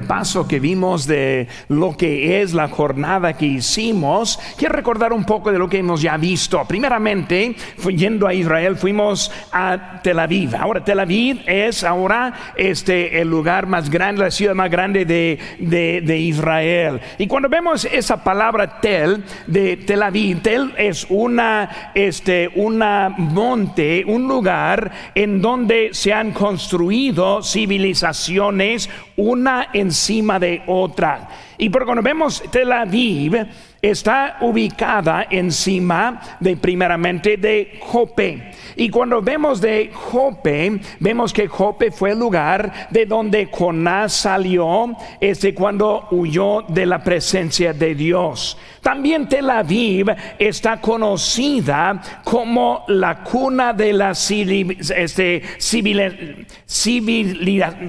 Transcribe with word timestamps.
repaso 0.00 0.48
que 0.48 0.58
vimos 0.58 1.06
de 1.06 1.46
lo 1.68 1.96
que 1.96 2.42
es 2.42 2.52
la 2.52 2.68
jornada 2.68 3.34
que 3.34 3.46
hicimos, 3.46 4.40
quiero 4.56 4.74
recordar 4.74 5.12
un 5.12 5.24
poco 5.24 5.52
de 5.52 5.58
lo 5.58 5.68
que 5.68 5.78
hemos 5.78 6.02
ya 6.02 6.16
visto. 6.16 6.60
Primeramente, 6.66 7.54
yendo 7.94 8.26
a 8.26 8.34
Israel, 8.34 8.76
fuimos 8.76 9.30
a 9.52 10.00
Tel 10.02 10.18
Aviv. 10.18 10.56
Ahora, 10.56 10.84
Tel 10.84 10.98
Aviv 10.98 11.42
es 11.46 11.84
ahora 11.84 12.34
este, 12.56 13.20
el 13.20 13.28
lugar 13.28 13.66
más 13.66 13.88
grande, 13.88 14.24
la 14.24 14.30
ciudad 14.32 14.54
más 14.54 14.70
grande 14.70 15.04
de, 15.04 15.38
de, 15.58 16.18
Israel. 16.18 17.00
Y 17.18 17.26
cuando 17.28 17.48
vemos 17.48 17.84
esa 17.84 18.22
palabra 18.24 18.80
Tel, 18.80 19.22
de 19.46 19.76
Tel 19.76 20.02
Aviv, 20.02 20.42
Tel 20.42 20.72
es 20.76 21.06
una, 21.08 21.92
este, 21.94 22.50
una 22.56 23.10
monte, 23.16 24.04
un 24.06 24.26
lugar 24.26 24.90
en 25.14 25.40
donde 25.40 25.90
se 25.92 26.12
han 26.12 26.32
construido 26.32 27.42
civilizaciones, 27.42 28.90
una 29.16 29.68
en 29.72 29.83
encima 29.84 30.38
de 30.38 30.62
otra. 30.66 31.28
Y 31.56 31.68
por 31.68 31.84
cuando 31.84 32.02
vemos 32.02 32.42
Tel 32.50 32.72
Aviv, 32.72 33.46
está 33.90 34.38
ubicada 34.40 35.26
encima 35.28 36.20
de 36.40 36.56
primeramente 36.56 37.36
de 37.36 37.78
Jope. 37.80 38.52
Y 38.76 38.88
cuando 38.88 39.20
vemos 39.20 39.60
de 39.60 39.90
Jope, 39.92 40.80
vemos 41.00 41.34
que 41.34 41.46
Jope 41.48 41.90
fue 41.90 42.12
el 42.12 42.18
lugar 42.18 42.88
de 42.90 43.04
donde 43.04 43.48
Jonás 43.52 44.14
salió, 44.14 44.96
este 45.20 45.54
cuando 45.54 46.08
huyó 46.12 46.62
de 46.62 46.86
la 46.86 47.02
presencia 47.02 47.74
de 47.74 47.94
Dios. 47.94 48.56
También 48.80 49.28
Tel 49.28 49.50
Aviv 49.50 50.14
está 50.38 50.80
conocida 50.80 52.00
como 52.22 52.84
la 52.88 53.22
cuna 53.22 53.72
de 53.72 53.92
la 53.92 54.10
este, 54.12 55.42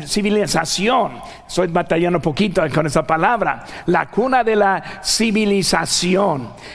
civilización. 0.05 1.11
Estoy 1.47 1.67
batallando 1.67 2.17
un 2.17 2.23
poquito 2.23 2.61
con 2.73 2.85
esa 2.85 3.03
palabra. 3.03 3.65
La 3.87 4.07
cuna 4.07 4.43
de 4.43 4.55
la 4.55 5.01
civilización. 5.03 5.84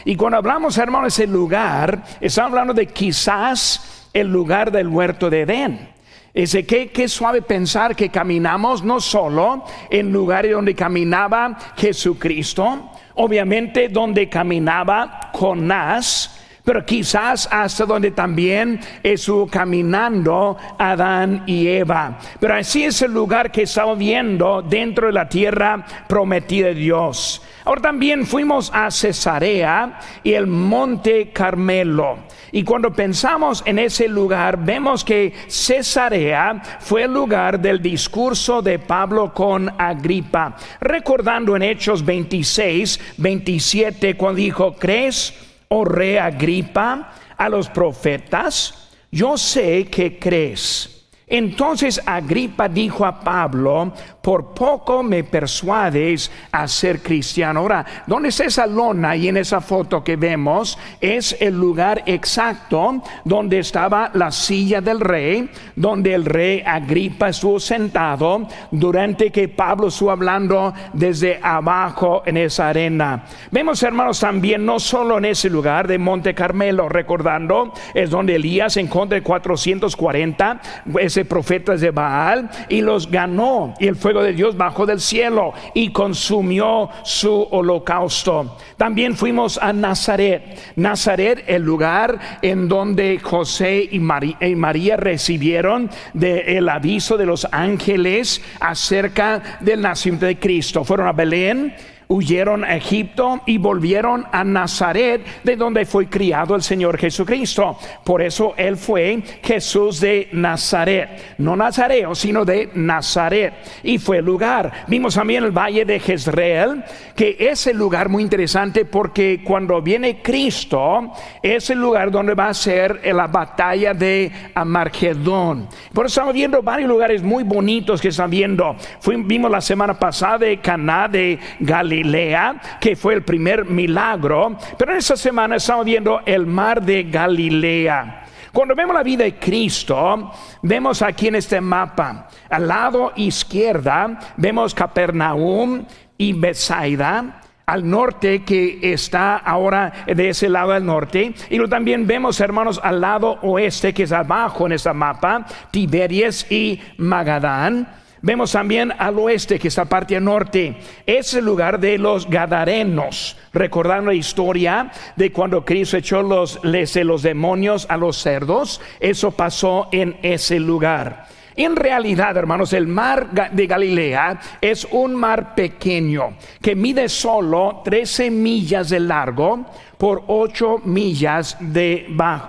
Y 0.05 0.17
cuando 0.17 0.39
hablamos, 0.39 0.79
hermanos, 0.79 1.15
ese 1.19 1.27
lugar, 1.27 2.03
estamos 2.21 2.51
hablando 2.51 2.75
de 2.75 2.87
quizás 2.87 4.09
el 4.13 4.29
lugar 4.29 4.71
del 4.71 4.89
huerto 4.89 5.31
de 5.31 5.43
Edén. 5.43 5.89
Dice 6.33 6.65
que 6.65 6.91
qué 6.91 7.09
suave 7.09 7.43
pensar 7.43 7.97
que 7.97 8.09
caminamos 8.09 8.85
no 8.85 9.01
solo 9.01 9.65
en 9.91 10.13
lugares 10.13 10.53
donde 10.53 10.77
caminaba 10.77 11.59
Jesucristo, 11.77 12.91
obviamente 13.17 13.89
donde 13.89 14.29
caminaba 14.29 15.31
Jonás, 15.33 16.40
pero 16.65 16.85
quizás 16.85 17.49
hasta 17.51 17.85
donde 17.85 18.11
también 18.11 18.81
estuvo 19.03 19.47
caminando 19.47 20.57
Adán 20.79 21.45
y 21.47 21.67
Eva. 21.69 22.19
Pero 22.39 22.55
así 22.55 22.85
es 22.85 23.03
el 23.03 23.13
lugar 23.13 23.51
que 23.51 23.63
estamos 23.63 23.99
viendo 23.99 24.63
dentro 24.63 25.07
de 25.07 25.13
la 25.13 25.29
tierra 25.29 25.85
prometida 26.09 26.69
de 26.69 26.75
Dios. 26.75 27.43
Ahora 27.65 27.83
también 27.83 28.27
fuimos 28.27 28.71
a 28.75 28.91
Cesarea 28.91 29.99
y 30.23 30.33
el 30.33 30.47
monte 30.47 31.31
Carmelo. 31.31 32.19
Y 32.53 32.65
cuando 32.65 32.93
pensamos 32.93 33.63
en 33.67 33.79
ese 33.79 34.09
lugar, 34.09 34.65
vemos 34.65 35.05
que 35.05 35.33
Cesarea 35.47 36.61
fue 36.81 37.05
el 37.05 37.13
lugar 37.13 37.61
del 37.61 37.81
discurso 37.81 38.61
de 38.61 38.79
Pablo 38.79 39.33
con 39.33 39.73
Agripa. 39.79 40.57
Recordando 40.81 41.55
en 41.55 41.63
Hechos 41.63 42.05
26, 42.05 42.99
27, 43.19 44.17
cuando 44.17 44.39
dijo, 44.39 44.75
¿crees, 44.75 45.50
oh 45.73 45.85
rey 45.85 46.19
Agripa, 46.19 47.13
a 47.37 47.49
los 47.49 47.69
profetas? 47.69 48.91
Yo 49.11 49.39
sé 49.39 49.87
que 49.87 50.19
crees. 50.19 51.07
Entonces 51.27 52.01
Agripa 52.05 52.69
dijo 52.69 53.07
a 53.07 53.21
Pablo, 53.21 53.93
por 54.23 54.55
poco 54.55 55.03
me 55.03 55.25
persuades 55.25 56.31
a 56.53 56.69
ser 56.69 57.03
cristiano. 57.03 57.61
Ahora, 57.61 57.85
¿dónde 58.07 58.29
está 58.29 58.45
esa 58.45 58.67
lona 58.67 59.17
y 59.17 59.29
en 59.29 59.39
esa 59.39 59.61
foto 59.61 60.05
que 60.05 60.17
vemos? 60.17 60.79
Es 61.01 61.37
el 61.41 61.59
lugar 61.59 62.03
exacto 62.07 63.03
donde 63.25 63.59
estaba 63.59 64.11
la 64.15 64.31
silla 64.31 64.81
del 64.81 65.01
rey, 65.01 65.51
donde 65.77 66.15
el 66.15 66.25
rey 66.25 66.63
Agripa 66.65 67.29
estuvo 67.29 67.59
sentado 67.59 68.47
durante 68.71 69.31
que 69.31 69.49
Pablo 69.49 69.89
estuvo 69.89 70.11
hablando 70.11 70.73
desde 70.93 71.41
abajo 71.43 72.23
en 72.27 72.37
esa 72.37 72.69
arena. 72.69 73.25
Vemos, 73.51 73.83
hermanos, 73.83 74.21
también 74.21 74.65
no 74.65 74.79
solo 74.79 75.19
en 75.19 75.27
ese 75.27 75.49
lugar 75.49 75.87
de 75.87 75.99
Monte 75.99 76.35
Carmelo, 76.35 76.89
recordando, 76.89 77.73
es 77.95 78.11
donde 78.11 78.37
Elías 78.37 78.77
en 78.77 78.89
contra 78.89 79.17
de 79.17 79.23
440, 79.23 80.61
ese 80.99 81.25
profetas 81.25 81.81
de 81.81 81.91
Baal 81.91 82.51
y 82.69 82.81
los 82.81 83.11
ganó. 83.11 83.75
Y 83.79 83.87
el 83.87 83.97
de 84.13 84.33
Dios 84.33 84.57
bajó 84.57 84.87
del 84.87 85.01
cielo 85.01 85.53
y 85.75 85.93
consumió 85.93 86.91
su 87.05 87.47
holocausto. 87.51 88.57
También 88.77 89.17
fuimos 89.17 89.59
a 89.59 89.73
Nazaret. 89.73 90.73
Nazaret, 90.77 91.45
el 91.47 91.63
lugar 91.63 92.39
en 92.43 92.67
donde 92.67 93.21
José 93.21 93.89
y 93.91 94.01
María, 94.01 94.97
recibieron 94.97 95.89
el 96.21 96.69
aviso 96.69 97.17
de 97.17 97.27
los 97.27 97.47
ángeles 97.53 98.43
acerca 98.59 99.59
del 99.61 99.81
nacimiento 99.81 100.27
de 100.27 100.39
Cristo. 100.39 100.85
Fueron 100.85 101.07
a 101.07 101.13
Belén 101.13 101.75
huyeron 102.11 102.65
a 102.65 102.75
Egipto 102.75 103.41
y 103.47 103.59
volvieron 103.59 104.27
a 104.33 104.43
Nazaret, 104.43 105.25
de 105.45 105.55
donde 105.57 105.87
fue 105.87 106.09
criado 106.09 106.57
el 106.57 106.63
Señor 106.63 106.99
Jesucristo. 106.99 107.79
Por 108.05 108.21
eso 108.21 108.55
él 108.57 108.77
fue 108.77 109.23
Jesús 109.43 110.01
de 110.01 110.29
Nazaret, 110.33 111.37
no 111.39 111.55
Nazareo, 111.55 112.15
sino 112.17 112.45
de 112.45 112.71
Nazaret. 112.75 113.55
Y 113.85 113.99
fue 113.99 114.19
el 114.19 114.25
lugar. 114.25 114.85
Vimos 114.89 115.15
también 115.15 115.45
el 115.45 115.53
valle 115.53 115.85
de 115.85 116.01
Jezreel, 116.01 116.83
que 117.15 117.37
es 117.39 117.69
el 117.69 117.77
lugar 117.77 118.09
muy 118.09 118.25
interesante 118.25 118.85
porque 118.85 119.43
cuando 119.45 119.81
viene 119.81 120.21
Cristo, 120.21 121.13
es 121.41 121.71
el 121.71 121.79
lugar 121.79 122.11
donde 122.11 122.35
va 122.35 122.49
a 122.49 122.55
ser 122.55 123.01
la 123.15 123.29
batalla 123.29 123.95
de 123.95 124.33
Amargedón. 124.55 125.69
Por 125.95 126.07
eso 126.07 126.15
estamos 126.15 126.35
viendo 126.35 126.61
varios 126.61 126.89
lugares 126.89 127.23
muy 127.23 127.45
bonitos 127.45 128.01
que 128.01 128.09
están 128.09 128.31
viendo. 128.31 128.75
vimos 129.07 129.49
la 129.49 129.61
semana 129.61 129.97
pasada 129.97 130.39
de 130.39 130.59
Caná 130.59 131.07
de 131.07 131.39
Galilea 131.61 132.00
Galilea, 132.01 132.61
que 132.81 132.97
fue 132.97 133.15
el 133.15 133.23
primer 133.23 133.67
milagro, 133.67 134.57
pero 134.79 134.93
en 134.93 134.99
esta 134.99 135.17
semana 135.17 135.57
estamos 135.57 135.85
viendo 135.85 136.21
el 136.25 136.47
mar 136.47 136.83
de 136.83 137.05
Galilea. 137.05 138.25
Cuando 138.53 138.75
vemos 138.75 138.95
la 138.95 139.03
vida 139.03 139.25
de 139.25 139.39
Cristo, 139.39 140.33
vemos 140.63 141.03
aquí 141.03 141.29
en 141.29 141.37
este 141.37 141.61
mapa, 141.61 142.29
al 142.49 142.67
lado 142.67 143.13
izquierda, 143.17 144.19
vemos 144.37 144.75
Capernaum 144.75 145.85
y 146.17 146.33
Bethsaida, 146.33 147.43
al 147.67 147.89
norte 147.89 148.43
que 148.43 148.81
está 148.83 149.37
ahora 149.37 149.93
de 150.07 150.31
ese 150.31 150.49
lado 150.49 150.73
del 150.73 150.85
norte. 150.85 151.35
Y 151.51 151.59
lo 151.59 151.69
también 151.69 152.07
vemos, 152.07 152.41
hermanos, 152.41 152.81
al 152.83 153.01
lado 153.01 153.39
oeste 153.43 153.95
que 153.95 154.03
es 154.05 154.13
abajo 154.13 154.67
en 154.67 154.73
este 154.73 154.93
mapa, 154.93 155.47
Tiberias 155.71 156.51
y 156.51 156.81
Magadán. 156.97 157.87
Vemos 158.23 158.53
también 158.53 158.93
al 158.99 159.19
oeste, 159.19 159.59
que 159.59 159.69
es 159.69 159.77
la 159.79 159.87
parte 159.87 160.21
norte, 160.21 160.77
es 161.07 161.33
el 161.33 161.45
lugar 161.47 161.81
de 161.81 161.97
los 161.97 162.29
Gadarenos. 162.29 163.39
Recordando 163.53 164.11
la 164.11 164.17
historia 164.17 164.91
de 165.17 165.33
cuando 165.33 165.65
Cristo 165.65 165.97
echó 165.97 166.23
los, 166.23 166.61
los 166.63 167.23
demonios 167.23 167.87
a 167.89 167.97
los 167.97 168.19
cerdos, 168.19 168.81
eso 169.01 169.31
pasó 169.31 169.89
en 169.91 170.19
ese 170.23 170.61
lugar. 170.61 171.29
En 171.57 171.77
realidad, 171.77 172.37
hermanos, 172.37 172.75
el 172.75 172.87
mar 172.87 173.31
de 173.53 173.67
Galilea 173.67 174.39
es 174.61 174.87
un 174.91 175.15
mar 175.15 175.55
pequeño 175.55 176.35
que 176.61 176.77
mide 176.77 177.09
solo 177.09 177.81
13 177.85 178.31
millas 178.31 178.91
de 178.91 179.01
largo 179.01 179.65
por 179.97 180.25
8 180.27 180.83
millas 180.85 181.57
de, 181.59 182.07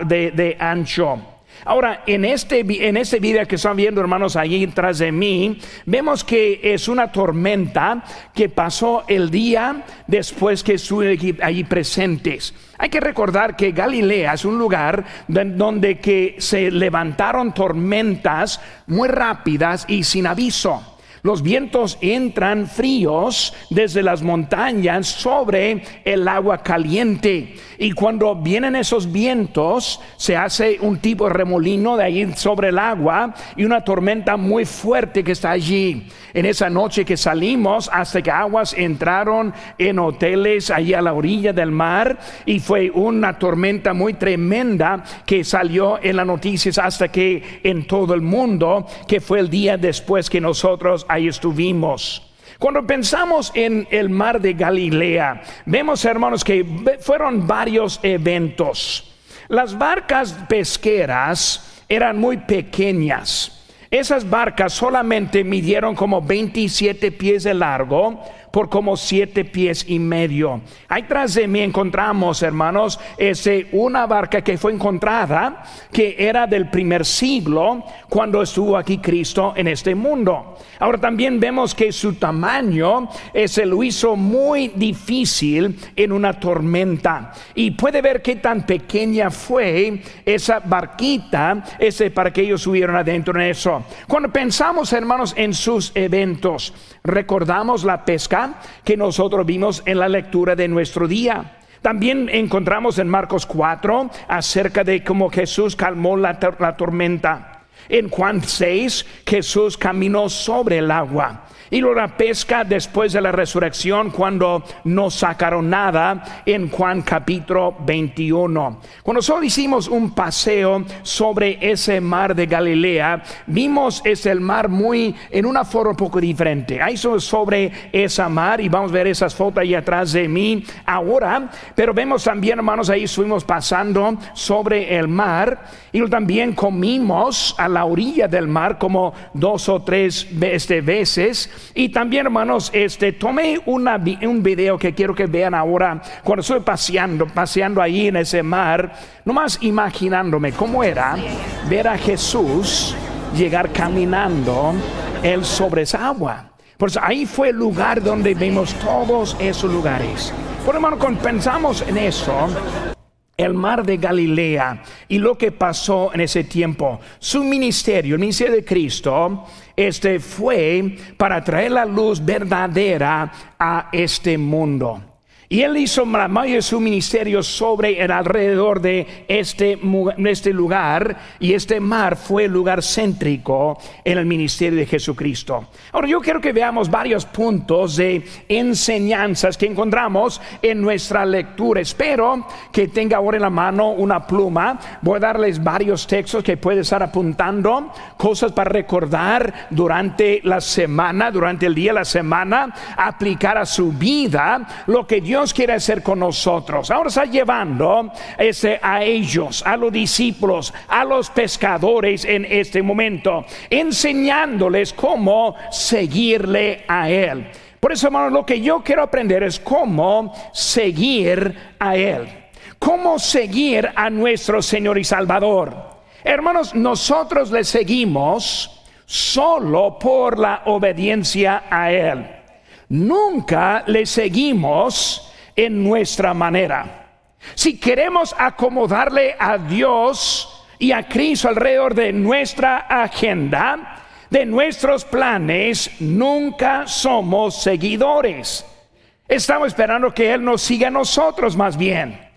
de 0.08 0.58
ancho. 0.60 1.31
Ahora, 1.66 2.04
en 2.08 2.26
este, 2.26 2.66
en 2.88 2.98
este 2.98 3.20
video 3.20 3.48
que 3.48 3.56
están 3.56 3.76
viendo, 3.76 4.02
hermanos, 4.02 4.36
allí 4.36 4.66
detrás 4.66 5.00
de 5.00 5.12
mí, 5.12 5.60
vemos 5.86 6.24
que 6.24 6.60
es 6.64 6.88
una 6.88 7.12
tormenta 7.12 8.04
que 8.34 8.50
pasó 8.50 9.04
el 9.08 9.30
día 9.30 9.84
después 10.08 10.64
que 10.64 10.74
estuvieron 10.74 11.38
allí 11.42 11.64
presentes. 11.64 12.54
Hay 12.78 12.90
que 12.90 13.00
recordar 13.00 13.56
que 13.56 13.72
Galilea 13.72 14.34
es 14.34 14.44
un 14.44 14.58
lugar 14.58 15.06
donde 15.28 16.00
que 16.00 16.36
se 16.40 16.72
levantaron 16.72 17.54
tormentas 17.54 18.60
muy 18.88 19.08
rápidas 19.08 19.86
y 19.88 20.04
sin 20.04 20.26
aviso. 20.26 20.91
Los 21.24 21.44
vientos 21.44 22.00
entran 22.02 22.66
fríos 22.66 23.54
desde 23.70 24.02
las 24.02 24.24
montañas 24.24 25.06
sobre 25.08 25.84
el 26.04 26.28
agua 26.28 26.64
caliente. 26.64 27.56
Y 27.78 27.92
cuando 27.92 28.36
vienen 28.36 28.76
esos 28.76 29.12
vientos, 29.12 30.00
se 30.18 30.36
hace 30.36 30.80
un 30.82 30.98
tipo 30.98 31.28
de 31.28 31.34
remolino 31.34 31.96
de 31.96 32.04
ahí 32.04 32.34
sobre 32.36 32.70
el 32.70 32.80
agua 32.80 33.36
y 33.56 33.66
una 33.66 33.84
tormenta 33.84 34.36
muy 34.36 34.66
fuerte 34.66 35.24
que 35.24 35.34
está 35.34 35.52
allí. 35.52 36.08
En 36.34 36.46
esa 36.46 36.70
noche 36.70 37.06
que 37.06 37.18
salimos, 37.18 37.90
hasta 37.94 38.22
que 38.22 38.32
aguas 38.32 38.74
entraron 38.74 39.54
en 39.78 40.00
hoteles 40.00 40.72
allí 40.72 40.94
a 40.94 41.02
la 41.02 41.14
orilla 41.14 41.54
del 41.54 41.72
mar, 41.72 42.18
y 42.46 42.60
fue 42.60 42.90
una 42.90 43.38
tormenta 43.38 43.94
muy 43.94 44.14
tremenda 44.14 45.04
que 45.26 45.44
salió 45.44 46.00
en 46.02 46.16
las 46.16 46.26
noticias 46.26 46.78
hasta 46.78 47.10
que 47.10 47.60
en 47.64 47.86
todo 47.86 48.14
el 48.14 48.22
mundo, 48.22 48.88
que 49.08 49.22
fue 49.22 49.40
el 49.40 49.50
día 49.50 49.78
después 49.78 50.30
que 50.30 50.42
nosotros 50.42 51.06
ahí 51.12 51.28
estuvimos. 51.28 52.28
Cuando 52.58 52.86
pensamos 52.86 53.52
en 53.56 53.88
el 53.90 54.10
mar 54.10 54.40
de 54.40 54.54
Galilea, 54.54 55.42
vemos 55.66 56.06
hermanos 56.06 56.44
que 56.44 56.64
fueron 57.00 57.48
varios 57.48 58.00
eventos. 58.04 59.12
Las 59.48 59.78
barcas 59.78 60.34
pesqueras 60.48 61.84
eran 61.90 62.20
muy 62.20 62.38
pequeñas. 62.38 63.62
Esas 63.90 64.30
barcas 64.30 64.72
solamente 64.72 65.44
midieron 65.44 65.96
como 65.96 66.22
27 66.22 67.12
pies 67.12 67.44
de 67.44 67.54
largo 67.54 68.22
por 68.52 68.70
como 68.70 68.98
siete 68.98 69.46
pies 69.46 69.86
y 69.88 70.00
medio. 70.00 70.62
Ahí 70.88 71.04
tras 71.04 71.34
de 71.34 71.48
mí 71.48 71.62
encontramos, 71.62 72.44
hermanos, 72.44 73.00
ese, 73.18 73.68
una 73.72 74.06
barca 74.06 74.42
que 74.42 74.58
fue 74.58 74.74
encontrada 74.74 75.64
que 75.92 76.16
era 76.18 76.48
del 76.48 76.70
primer 76.70 77.06
siglo 77.06 77.84
cuando 78.10 78.42
estuvo 78.42 78.78
aquí 78.78 78.98
Cristo 78.98 79.54
en 79.56 79.68
este 79.68 79.96
mundo. 79.96 80.58
Ahora 80.80 81.00
también 81.00 81.40
vemos 81.40 81.76
que 81.76 81.92
su 81.92 82.16
tamaño 82.16 83.10
se 83.46 83.66
lo 83.66 83.84
hizo 83.84 84.16
muy 84.16 84.70
difícil 84.70 85.78
en 85.96 86.12
una 86.12 86.34
tormenta. 86.34 87.32
Y 87.56 87.72
puede 87.72 88.02
ver 88.02 88.22
qué 88.22 88.38
tan 88.38 88.66
pequeña 88.66 89.30
fue 89.30 90.02
esa 90.26 90.60
barquita 90.60 91.64
ese, 91.80 92.12
para 92.12 92.32
que 92.32 92.42
ellos 92.42 92.62
subieran 92.62 92.96
adentro 92.96 93.40
en 93.40 93.48
eso. 93.48 93.84
Cuando 94.08 94.30
pensamos, 94.32 94.92
hermanos, 94.94 95.34
en 95.38 95.54
sus 95.54 95.92
eventos, 95.96 96.74
recordamos 97.04 97.84
la 97.84 98.06
pesca 98.06 98.56
que 98.84 98.98
nosotros 98.98 99.46
vimos 99.46 99.84
en 99.86 100.00
la 100.00 100.10
lectura 100.10 100.56
de 100.56 100.68
nuestro 100.68 101.08
día. 101.08 101.58
También 101.82 102.30
encontramos 102.32 103.00
en 103.00 103.08
Marcos 103.08 103.46
4 103.46 104.12
acerca 104.28 104.84
de 104.84 105.04
cómo 105.04 105.30
Jesús 105.30 105.76
calmó 105.76 106.16
la, 106.16 106.38
la 106.60 106.78
tormenta. 106.78 107.64
En 107.90 108.10
Juan 108.10 108.44
6, 108.44 109.06
Jesús 109.26 109.78
caminó 109.78 110.30
sobre 110.30 110.78
el 110.78 110.92
agua. 110.92 111.48
Y 111.74 111.80
luego 111.80 112.02
la 112.02 112.18
pesca 112.18 112.66
después 112.66 113.14
de 113.14 113.22
la 113.22 113.32
resurrección 113.32 114.12
cuando 114.12 114.62
no 114.84 115.10
sacaron 115.10 115.70
nada 115.70 116.44
en 116.46 116.70
Juan 116.70 117.02
capítulo 117.02 117.78
21. 117.86 118.82
Cuando 119.02 119.22
solo 119.22 119.46
hicimos 119.46 119.88
un 119.88 120.14
paseo 120.14 120.84
sobre 121.02 121.58
ese 121.62 122.02
mar 122.02 122.36
de 122.36 122.46
Galilea, 122.46 123.24
vimos 123.48 124.02
ese 124.04 124.32
el 124.32 124.42
mar 124.42 124.68
muy 124.68 125.16
en 125.30 125.46
una 125.46 125.64
forma 125.64 125.92
un 125.92 125.96
poco 125.96 126.20
diferente. 126.20 126.82
Ahí 126.82 126.98
sobre 126.98 127.72
esa 127.94 128.28
mar 128.28 128.60
y 128.60 128.68
vamos 128.68 128.92
a 128.92 128.96
ver 128.96 129.08
esas 129.08 129.34
fotos 129.34 129.62
ahí 129.62 129.74
atrás 129.74 130.12
de 130.12 130.28
mí 130.28 130.66
ahora, 130.86 131.50
pero 131.74 131.94
vemos 131.94 132.26
también 132.26 132.60
hermanos 132.60 132.90
ahí 132.90 133.06
estuvimos 133.06 133.46
pasando 133.46 134.18
sobre 134.34 134.98
el 134.98 135.08
mar 135.08 135.68
y 135.94 136.06
también 136.10 136.54
comimos 136.54 137.56
a 137.58 137.70
la 137.70 137.86
orilla 137.86 138.28
del 138.28 138.50
mar 138.50 138.78
como 138.78 139.14
dos 139.34 139.70
o 139.70 139.82
tres 139.82 140.28
este, 140.42 140.82
veces 140.82 141.50
y 141.74 141.90
también, 141.90 142.26
hermanos, 142.26 142.70
este, 142.74 143.14
tomé 143.14 143.60
un 143.66 144.44
video 144.44 144.78
que 144.78 144.94
quiero 144.94 145.16
que 145.16 145.26
vean 145.26 145.54
ahora 145.54 146.02
cuando 146.24 146.42
estoy 146.42 146.60
paseando, 146.60 147.28
paseando 147.28 147.82
ahí 147.82 148.08
en 148.08 148.18
ese 148.18 148.44
mar, 148.44 148.94
nomás 149.26 149.58
imaginándome 149.62 150.52
cómo 150.52 150.84
era 150.84 151.16
ver 151.70 151.88
a 151.88 151.98
Jesús 151.98 152.96
llegar 153.36 153.72
caminando 153.72 154.74
él 155.24 155.46
sobre 155.46 155.84
esa 155.84 156.08
agua. 156.08 156.52
Pues 156.78 156.98
ahí 157.02 157.26
fue 157.26 157.50
el 157.50 157.58
lugar 157.58 158.02
donde 158.02 158.34
vimos 158.34 158.74
todos 158.76 159.38
esos 159.40 159.72
lugares. 159.72 160.34
Por 160.66 160.76
hermano, 160.76 160.98
cuando 160.98 161.22
pensamos 161.22 161.84
en 161.88 161.98
eso, 161.98 162.48
el 163.42 163.54
mar 163.54 163.86
de 163.86 163.98
Galilea 163.98 164.84
y 165.08 165.18
lo 165.20 165.38
que 165.38 165.52
pasó 165.52 166.12
en 166.14 166.22
ese 166.22 166.44
tiempo. 166.44 167.00
Su 167.20 167.44
ministerio, 167.44 168.16
el 168.16 168.22
ministerio 168.22 168.56
de 168.56 168.66
Cristo, 168.66 169.46
este 169.76 170.20
fue 170.20 170.98
para 171.18 171.44
traer 171.44 171.72
la 171.72 171.86
luz 171.86 172.24
verdadera 172.24 173.32
a 173.58 173.90
este 173.92 174.38
mundo. 174.38 175.11
Y 175.52 175.64
él 175.64 175.76
hizo 175.76 176.06
su 176.62 176.80
ministerio 176.80 177.44
sobre 177.44 178.02
el 178.02 178.10
alrededor 178.10 178.80
de 178.80 179.26
este, 179.28 179.78
este 180.18 180.54
lugar 180.54 181.18
y 181.42 181.52
este 181.54 181.82
mar 181.82 182.16
fue 182.16 182.46
el 182.46 182.54
lugar 182.54 182.82
céntrico 182.82 183.78
en 184.06 184.18
el 184.18 184.26
ministerio 184.26 184.80
de 184.80 184.86
Jesucristo. 184.86 185.66
Ahora 185.92 186.08
yo 186.08 186.22
quiero 186.22 186.40
que 186.40 186.54
veamos 186.54 186.90
varios 186.90 187.26
puntos 187.26 187.98
de 187.98 188.26
enseñanzas 188.48 189.58
que 189.58 189.66
encontramos 189.66 190.42
en 190.62 190.80
nuestra 190.80 191.26
lectura. 191.26 191.82
Espero 191.82 192.48
que 192.72 192.88
tenga 192.88 193.18
ahora 193.18 193.36
en 193.36 193.44
la 193.44 193.50
mano 193.50 193.90
una 193.90 194.26
pluma. 194.26 194.80
Voy 195.02 195.18
a 195.18 195.20
darles 195.20 195.62
varios 195.62 196.08
textos 196.08 196.46
que 196.46 196.56
puede 196.56 196.80
estar 196.80 197.04
apuntando, 197.04 197.92
cosas 198.16 198.54
para 198.54 198.70
recordar 198.70 199.68
durante 199.70 200.40
la 200.46 200.62
semana, 200.62 201.30
durante 201.30 201.66
el 201.66 201.76
día 201.76 201.92
de 201.92 202.00
la 202.00 202.06
semana, 202.06 202.74
aplicar 202.96 203.58
a 203.58 203.66
su 203.66 203.92
vida 203.92 204.86
lo 204.88 205.06
que 205.06 205.20
Dios 205.20 205.41
quiere 205.50 205.74
hacer 205.74 206.04
con 206.04 206.20
nosotros. 206.20 206.92
Ahora 206.92 207.10
está 207.10 207.26
llevando 207.26 208.12
ese, 208.38 208.80
a 208.82 209.04
ellos, 209.04 209.64
a 209.66 209.76
los 209.76 209.92
discípulos, 209.92 210.74
a 210.88 211.04
los 211.04 211.30
pescadores 211.32 212.24
en 212.24 212.46
este 212.46 212.84
momento, 212.84 213.44
enseñándoles 213.70 214.94
cómo 214.94 215.56
seguirle 215.72 216.86
a 216.88 217.10
Él. 217.10 217.50
Por 217.80 217.92
eso, 217.92 218.08
hermanos, 218.08 218.32
lo 218.32 218.46
que 218.46 218.62
yo 218.62 218.84
quiero 218.84 219.02
aprender 219.02 219.42
es 219.42 219.60
cómo 219.60 220.32
seguir 220.54 221.74
a 221.80 221.96
Él. 221.96 222.28
Cómo 222.78 223.18
seguir 223.18 223.90
a 223.96 224.10
nuestro 224.12 224.62
Señor 224.62 225.00
y 225.00 225.04
Salvador. 225.04 226.02
Hermanos, 226.24 226.76
nosotros 226.76 227.52
le 227.52 227.64
seguimos 227.64 228.84
solo 229.06 229.98
por 229.98 230.38
la 230.38 230.62
obediencia 230.66 231.64
a 231.70 231.92
Él. 231.92 232.28
Nunca 232.90 233.84
le 233.88 234.06
seguimos 234.06 235.31
en 235.66 235.84
nuestra 235.84 236.34
manera. 236.34 237.10
Si 237.56 237.80
queremos 237.80 238.36
acomodarle 238.38 239.36
a 239.38 239.58
Dios 239.58 240.66
y 240.78 240.92
a 240.92 241.08
Cristo 241.08 241.50
alrededor 241.50 241.96
de 241.96 242.14
nuestra 242.14 242.80
agenda, 242.80 243.98
de 244.30 244.46
nuestros 244.46 245.04
planes, 245.06 245.92
nunca 246.00 246.88
somos 246.88 247.62
seguidores. 247.62 248.66
Estamos 249.28 249.68
esperando 249.68 250.14
que 250.14 250.34
Él 250.34 250.44
nos 250.44 250.62
siga 250.62 250.88
a 250.88 250.92
nosotros 250.92 251.56
más 251.56 251.78
bien. 251.78 252.30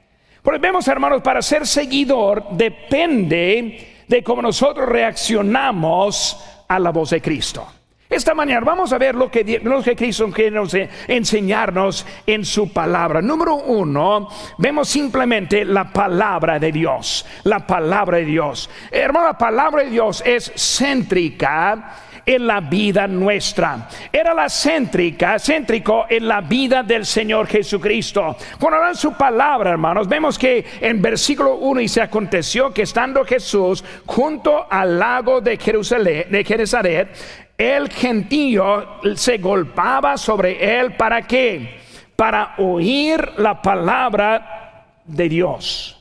Porque 0.43 0.61
vemos, 0.61 0.87
hermanos, 0.89 1.23
para 1.23 1.41
ser 1.41 1.67
seguidor 1.67 2.51
depende 2.51 4.05
de 4.07 4.23
cómo 4.23 4.43
nosotros 4.43 4.89
reaccionamos 4.89 6.45
a 6.69 6.79
la 6.79 6.91
voz 6.91 7.11
de 7.11 7.23
Cristo. 7.23 7.67
Esta 8.09 8.35
mañana 8.35 8.61
vamos 8.61 8.93
a 8.93 8.99
ver 8.99 9.15
lo 9.15 9.31
que, 9.31 9.61
lo 9.63 9.83
que 9.83 9.97
Cristo 9.97 10.31
quiere 10.31 10.61
enseñarnos 11.09 12.07
en 12.27 12.45
su 12.45 12.73
palabra. 12.73 13.23
Número 13.23 13.57
uno, 13.57 14.29
vemos 14.59 14.89
simplemente 14.89 15.65
la 15.65 15.91
palabra 15.91 16.59
de 16.59 16.71
Dios. 16.71 17.25
La 17.45 17.67
palabra 17.67 18.19
de 18.19 18.27
Dios. 18.27 18.69
Hermano, 18.91 19.29
la 19.29 19.39
palabra 19.39 19.85
de 19.85 19.91
Dios 19.91 20.23
es 20.25 20.53
céntrica 20.55 21.97
en 22.27 22.47
la 22.47 22.61
vida 22.61 23.07
nuestra. 23.07 23.89
Era 24.13 24.35
la 24.35 24.49
céntrica, 24.49 25.39
céntrico 25.39 26.07
en 26.09 26.29
la 26.29 26.41
vida 26.41 26.83
del 26.83 27.05
Señor 27.07 27.47
Jesucristo. 27.47 28.37
Cuando 28.59 28.79
hablan 28.79 28.95
su 28.95 29.13
palabra, 29.15 29.71
hermanos, 29.71 30.09
vemos 30.09 30.39
que 30.39 30.65
en 30.81 31.03
versículo 31.03 31.57
1 31.57 31.81
y 31.81 31.89
se 31.89 32.03
aconteció 32.03 32.73
que 32.73 32.83
estando 32.83 33.25
Jesús 33.25 33.85
junto 34.07 34.67
al 34.71 34.99
lago 34.99 35.41
de 35.41 35.57
Jerusalén, 35.57 36.27
de 36.31 36.45
Jerusalén, 36.45 37.09
el 37.57 37.91
gentío 37.91 39.01
se 39.15 39.39
golpaba 39.39 40.17
sobre 40.17 40.81
él 40.81 40.95
para 40.97 41.23
qué? 41.23 41.81
Para 42.17 42.55
oír 42.59 43.33
la 43.39 43.61
palabra 43.63 45.01
de 45.05 45.29
Dios. 45.29 46.01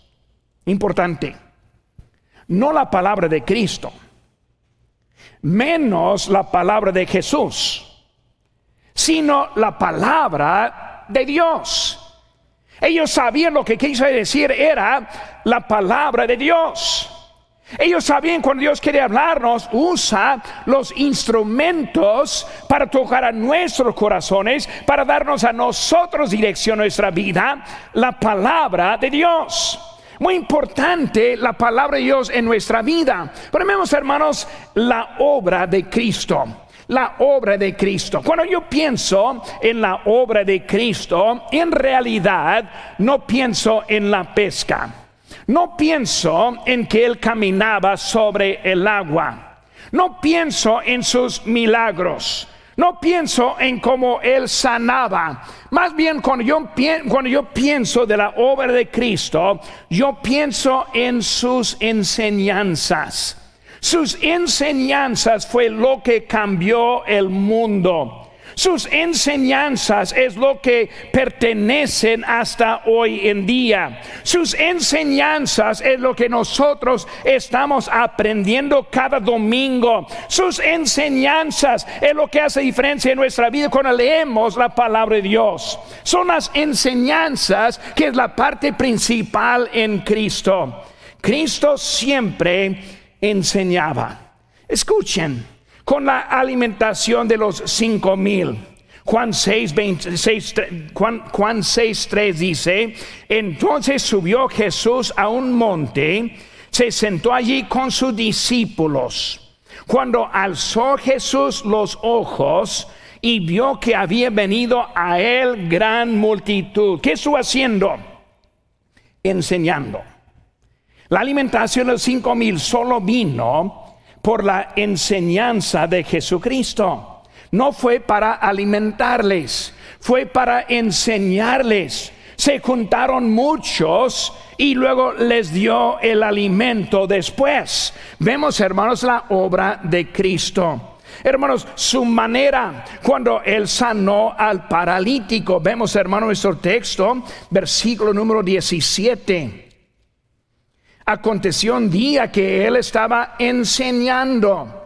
Importante. 0.65 1.35
No 2.47 2.73
la 2.73 2.89
palabra 2.89 3.27
de 3.27 3.43
Cristo, 3.43 3.93
menos 5.41 6.27
la 6.27 6.49
palabra 6.49 6.91
de 6.91 7.05
Jesús, 7.05 8.03
sino 8.93 9.49
la 9.55 9.77
palabra 9.77 11.05
de 11.07 11.25
Dios. 11.25 11.99
Ellos 12.81 13.11
sabían 13.11 13.53
lo 13.53 13.63
que 13.63 13.77
quiso 13.77 14.05
decir 14.05 14.51
era 14.51 15.41
la 15.45 15.65
palabra 15.65 16.27
de 16.27 16.35
Dios. 16.35 17.12
Ellos 17.77 18.03
sabían 18.03 18.41
cuando 18.41 18.61
Dios 18.61 18.79
quiere 18.79 19.01
hablarnos, 19.01 19.69
usa 19.71 20.41
los 20.65 20.93
instrumentos 20.97 22.47
para 22.67 22.87
tocar 22.87 23.23
a 23.23 23.31
nuestros 23.31 23.95
corazones, 23.95 24.67
para 24.85 25.05
darnos 25.05 25.43
a 25.43 25.53
nosotros 25.53 26.29
dirección 26.29 26.79
a 26.79 26.83
nuestra 26.83 27.11
vida, 27.11 27.63
la 27.93 28.11
palabra 28.11 28.97
de 28.97 29.09
Dios. 29.09 29.79
Muy 30.19 30.35
importante 30.35 31.35
la 31.35 31.53
palabra 31.53 31.97
de 31.97 32.03
Dios 32.03 32.29
en 32.29 32.45
nuestra 32.45 32.81
vida. 32.81 33.31
Pero 33.51 33.65
vemos, 33.65 33.91
hermanos, 33.93 34.47
la 34.75 35.15
obra 35.19 35.67
de 35.67 35.89
Cristo. 35.89 36.45
La 36.87 37.15
obra 37.19 37.57
de 37.57 37.75
Cristo. 37.75 38.21
Cuando 38.23 38.45
yo 38.45 38.61
pienso 38.69 39.41
en 39.61 39.81
la 39.81 40.01
obra 40.05 40.43
de 40.43 40.65
Cristo, 40.65 41.43
en 41.51 41.71
realidad 41.71 42.95
no 42.99 43.25
pienso 43.25 43.83
en 43.87 44.11
la 44.11 44.33
pesca. 44.33 45.02
No 45.47 45.75
pienso 45.75 46.57
en 46.65 46.87
que 46.87 47.05
Él 47.05 47.19
caminaba 47.19 47.97
sobre 47.97 48.59
el 48.63 48.87
agua. 48.87 49.59
No 49.91 50.19
pienso 50.21 50.81
en 50.81 51.03
sus 51.03 51.45
milagros. 51.45 52.47
No 52.75 52.99
pienso 52.99 53.55
en 53.59 53.79
cómo 53.79 54.19
Él 54.21 54.49
sanaba. 54.49 55.43
Más 55.69 55.95
bien 55.95 56.21
cuando 56.21 56.43
yo, 56.43 56.69
cuando 57.07 57.29
yo 57.29 57.43
pienso 57.43 58.05
de 58.05 58.17
la 58.17 58.29
obra 58.37 58.71
de 58.71 58.89
Cristo, 58.89 59.59
yo 59.89 60.19
pienso 60.21 60.87
en 60.93 61.21
sus 61.21 61.77
enseñanzas. 61.79 63.37
Sus 63.79 64.17
enseñanzas 64.21 65.45
fue 65.45 65.69
lo 65.69 66.01
que 66.01 66.23
cambió 66.23 67.05
el 67.05 67.29
mundo. 67.29 68.22
Sus 68.55 68.85
enseñanzas 68.87 70.13
es 70.13 70.35
lo 70.35 70.61
que 70.61 70.89
pertenecen 71.11 72.23
hasta 72.25 72.83
hoy 72.85 73.27
en 73.27 73.45
día. 73.45 74.01
Sus 74.23 74.53
enseñanzas 74.53 75.81
es 75.81 75.99
lo 75.99 76.15
que 76.15 76.29
nosotros 76.29 77.07
estamos 77.23 77.89
aprendiendo 77.91 78.87
cada 78.89 79.19
domingo. 79.19 80.07
Sus 80.27 80.59
enseñanzas 80.59 81.87
es 82.01 82.13
lo 82.13 82.27
que 82.27 82.41
hace 82.41 82.61
diferencia 82.61 83.11
en 83.11 83.17
nuestra 83.17 83.49
vida 83.49 83.69
cuando 83.69 83.91
leemos 83.91 84.57
la 84.57 84.69
palabra 84.69 85.15
de 85.15 85.21
Dios. 85.21 85.79
Son 86.03 86.27
las 86.27 86.51
enseñanzas 86.53 87.79
que 87.95 88.07
es 88.07 88.15
la 88.15 88.35
parte 88.35 88.73
principal 88.73 89.69
en 89.73 89.99
Cristo. 89.99 90.83
Cristo 91.21 91.77
siempre 91.77 92.83
enseñaba. 93.21 94.19
Escuchen 94.67 95.52
con 95.83 96.05
la 96.05 96.21
alimentación 96.21 97.27
de 97.27 97.37
los 97.37 97.63
cinco 97.65 98.15
mil. 98.15 98.57
Juan 99.05 99.33
6, 99.33 99.75
Juan, 100.93 101.63
6, 101.63 102.07
3 102.09 102.39
dice, 102.39 102.95
entonces 103.27 104.01
subió 104.01 104.47
Jesús 104.47 105.13
a 105.17 105.27
un 105.27 105.51
monte, 105.51 106.37
se 106.69 106.89
sentó 106.89 107.33
allí 107.33 107.63
con 107.63 107.91
sus 107.91 108.15
discípulos. 108.15 109.57
Cuando 109.87 110.29
alzó 110.31 110.97
Jesús 110.97 111.65
los 111.65 111.99
ojos 112.01 112.87
y 113.19 113.41
vio 113.41 113.77
que 113.77 113.93
había 113.93 114.29
venido 114.29 114.85
a 114.95 115.19
él 115.19 115.67
gran 115.67 116.17
multitud, 116.17 117.01
¿qué 117.01 117.11
estuvo 117.13 117.37
haciendo? 117.37 117.97
Enseñando. 119.21 120.01
La 121.09 121.19
alimentación 121.19 121.87
de 121.87 121.93
los 121.93 122.01
cinco 122.01 122.33
mil 122.35 122.57
solo 122.57 123.01
vino 123.01 123.82
por 124.23 124.45
la 124.45 124.69
enseñanza 124.77 125.85
de 125.85 126.01
Jesucristo. 126.05 127.23
No 127.51 127.73
fue 127.73 127.99
para 127.99 128.31
alimentarles, 128.35 129.73
fue 129.99 130.25
para 130.25 130.65
enseñarles. 130.69 132.13
Se 132.37 132.59
juntaron 132.59 133.29
muchos 133.29 134.33
y 134.57 134.75
luego 134.75 135.11
les 135.11 135.51
dio 135.51 135.99
el 135.99 136.23
alimento 136.23 137.05
después. 137.05 137.93
Vemos, 138.17 138.59
hermanos, 138.61 139.03
la 139.03 139.25
obra 139.29 139.81
de 139.83 140.09
Cristo. 140.09 140.99
Hermanos, 141.21 141.67
su 141.75 142.05
manera 142.05 142.85
cuando 143.03 143.41
él 143.43 143.67
sanó 143.67 144.33
al 144.37 144.69
paralítico. 144.69 145.59
Vemos, 145.59 145.97
hermanos, 145.97 146.27
nuestro 146.27 146.57
texto, 146.57 147.23
versículo 147.49 148.13
número 148.13 148.41
17. 148.41 149.62
Aconteció 151.05 151.75
un 151.75 151.89
día 151.89 152.31
que 152.31 152.65
él 152.65 152.77
estaba 152.77 153.35
enseñando. 153.37 154.79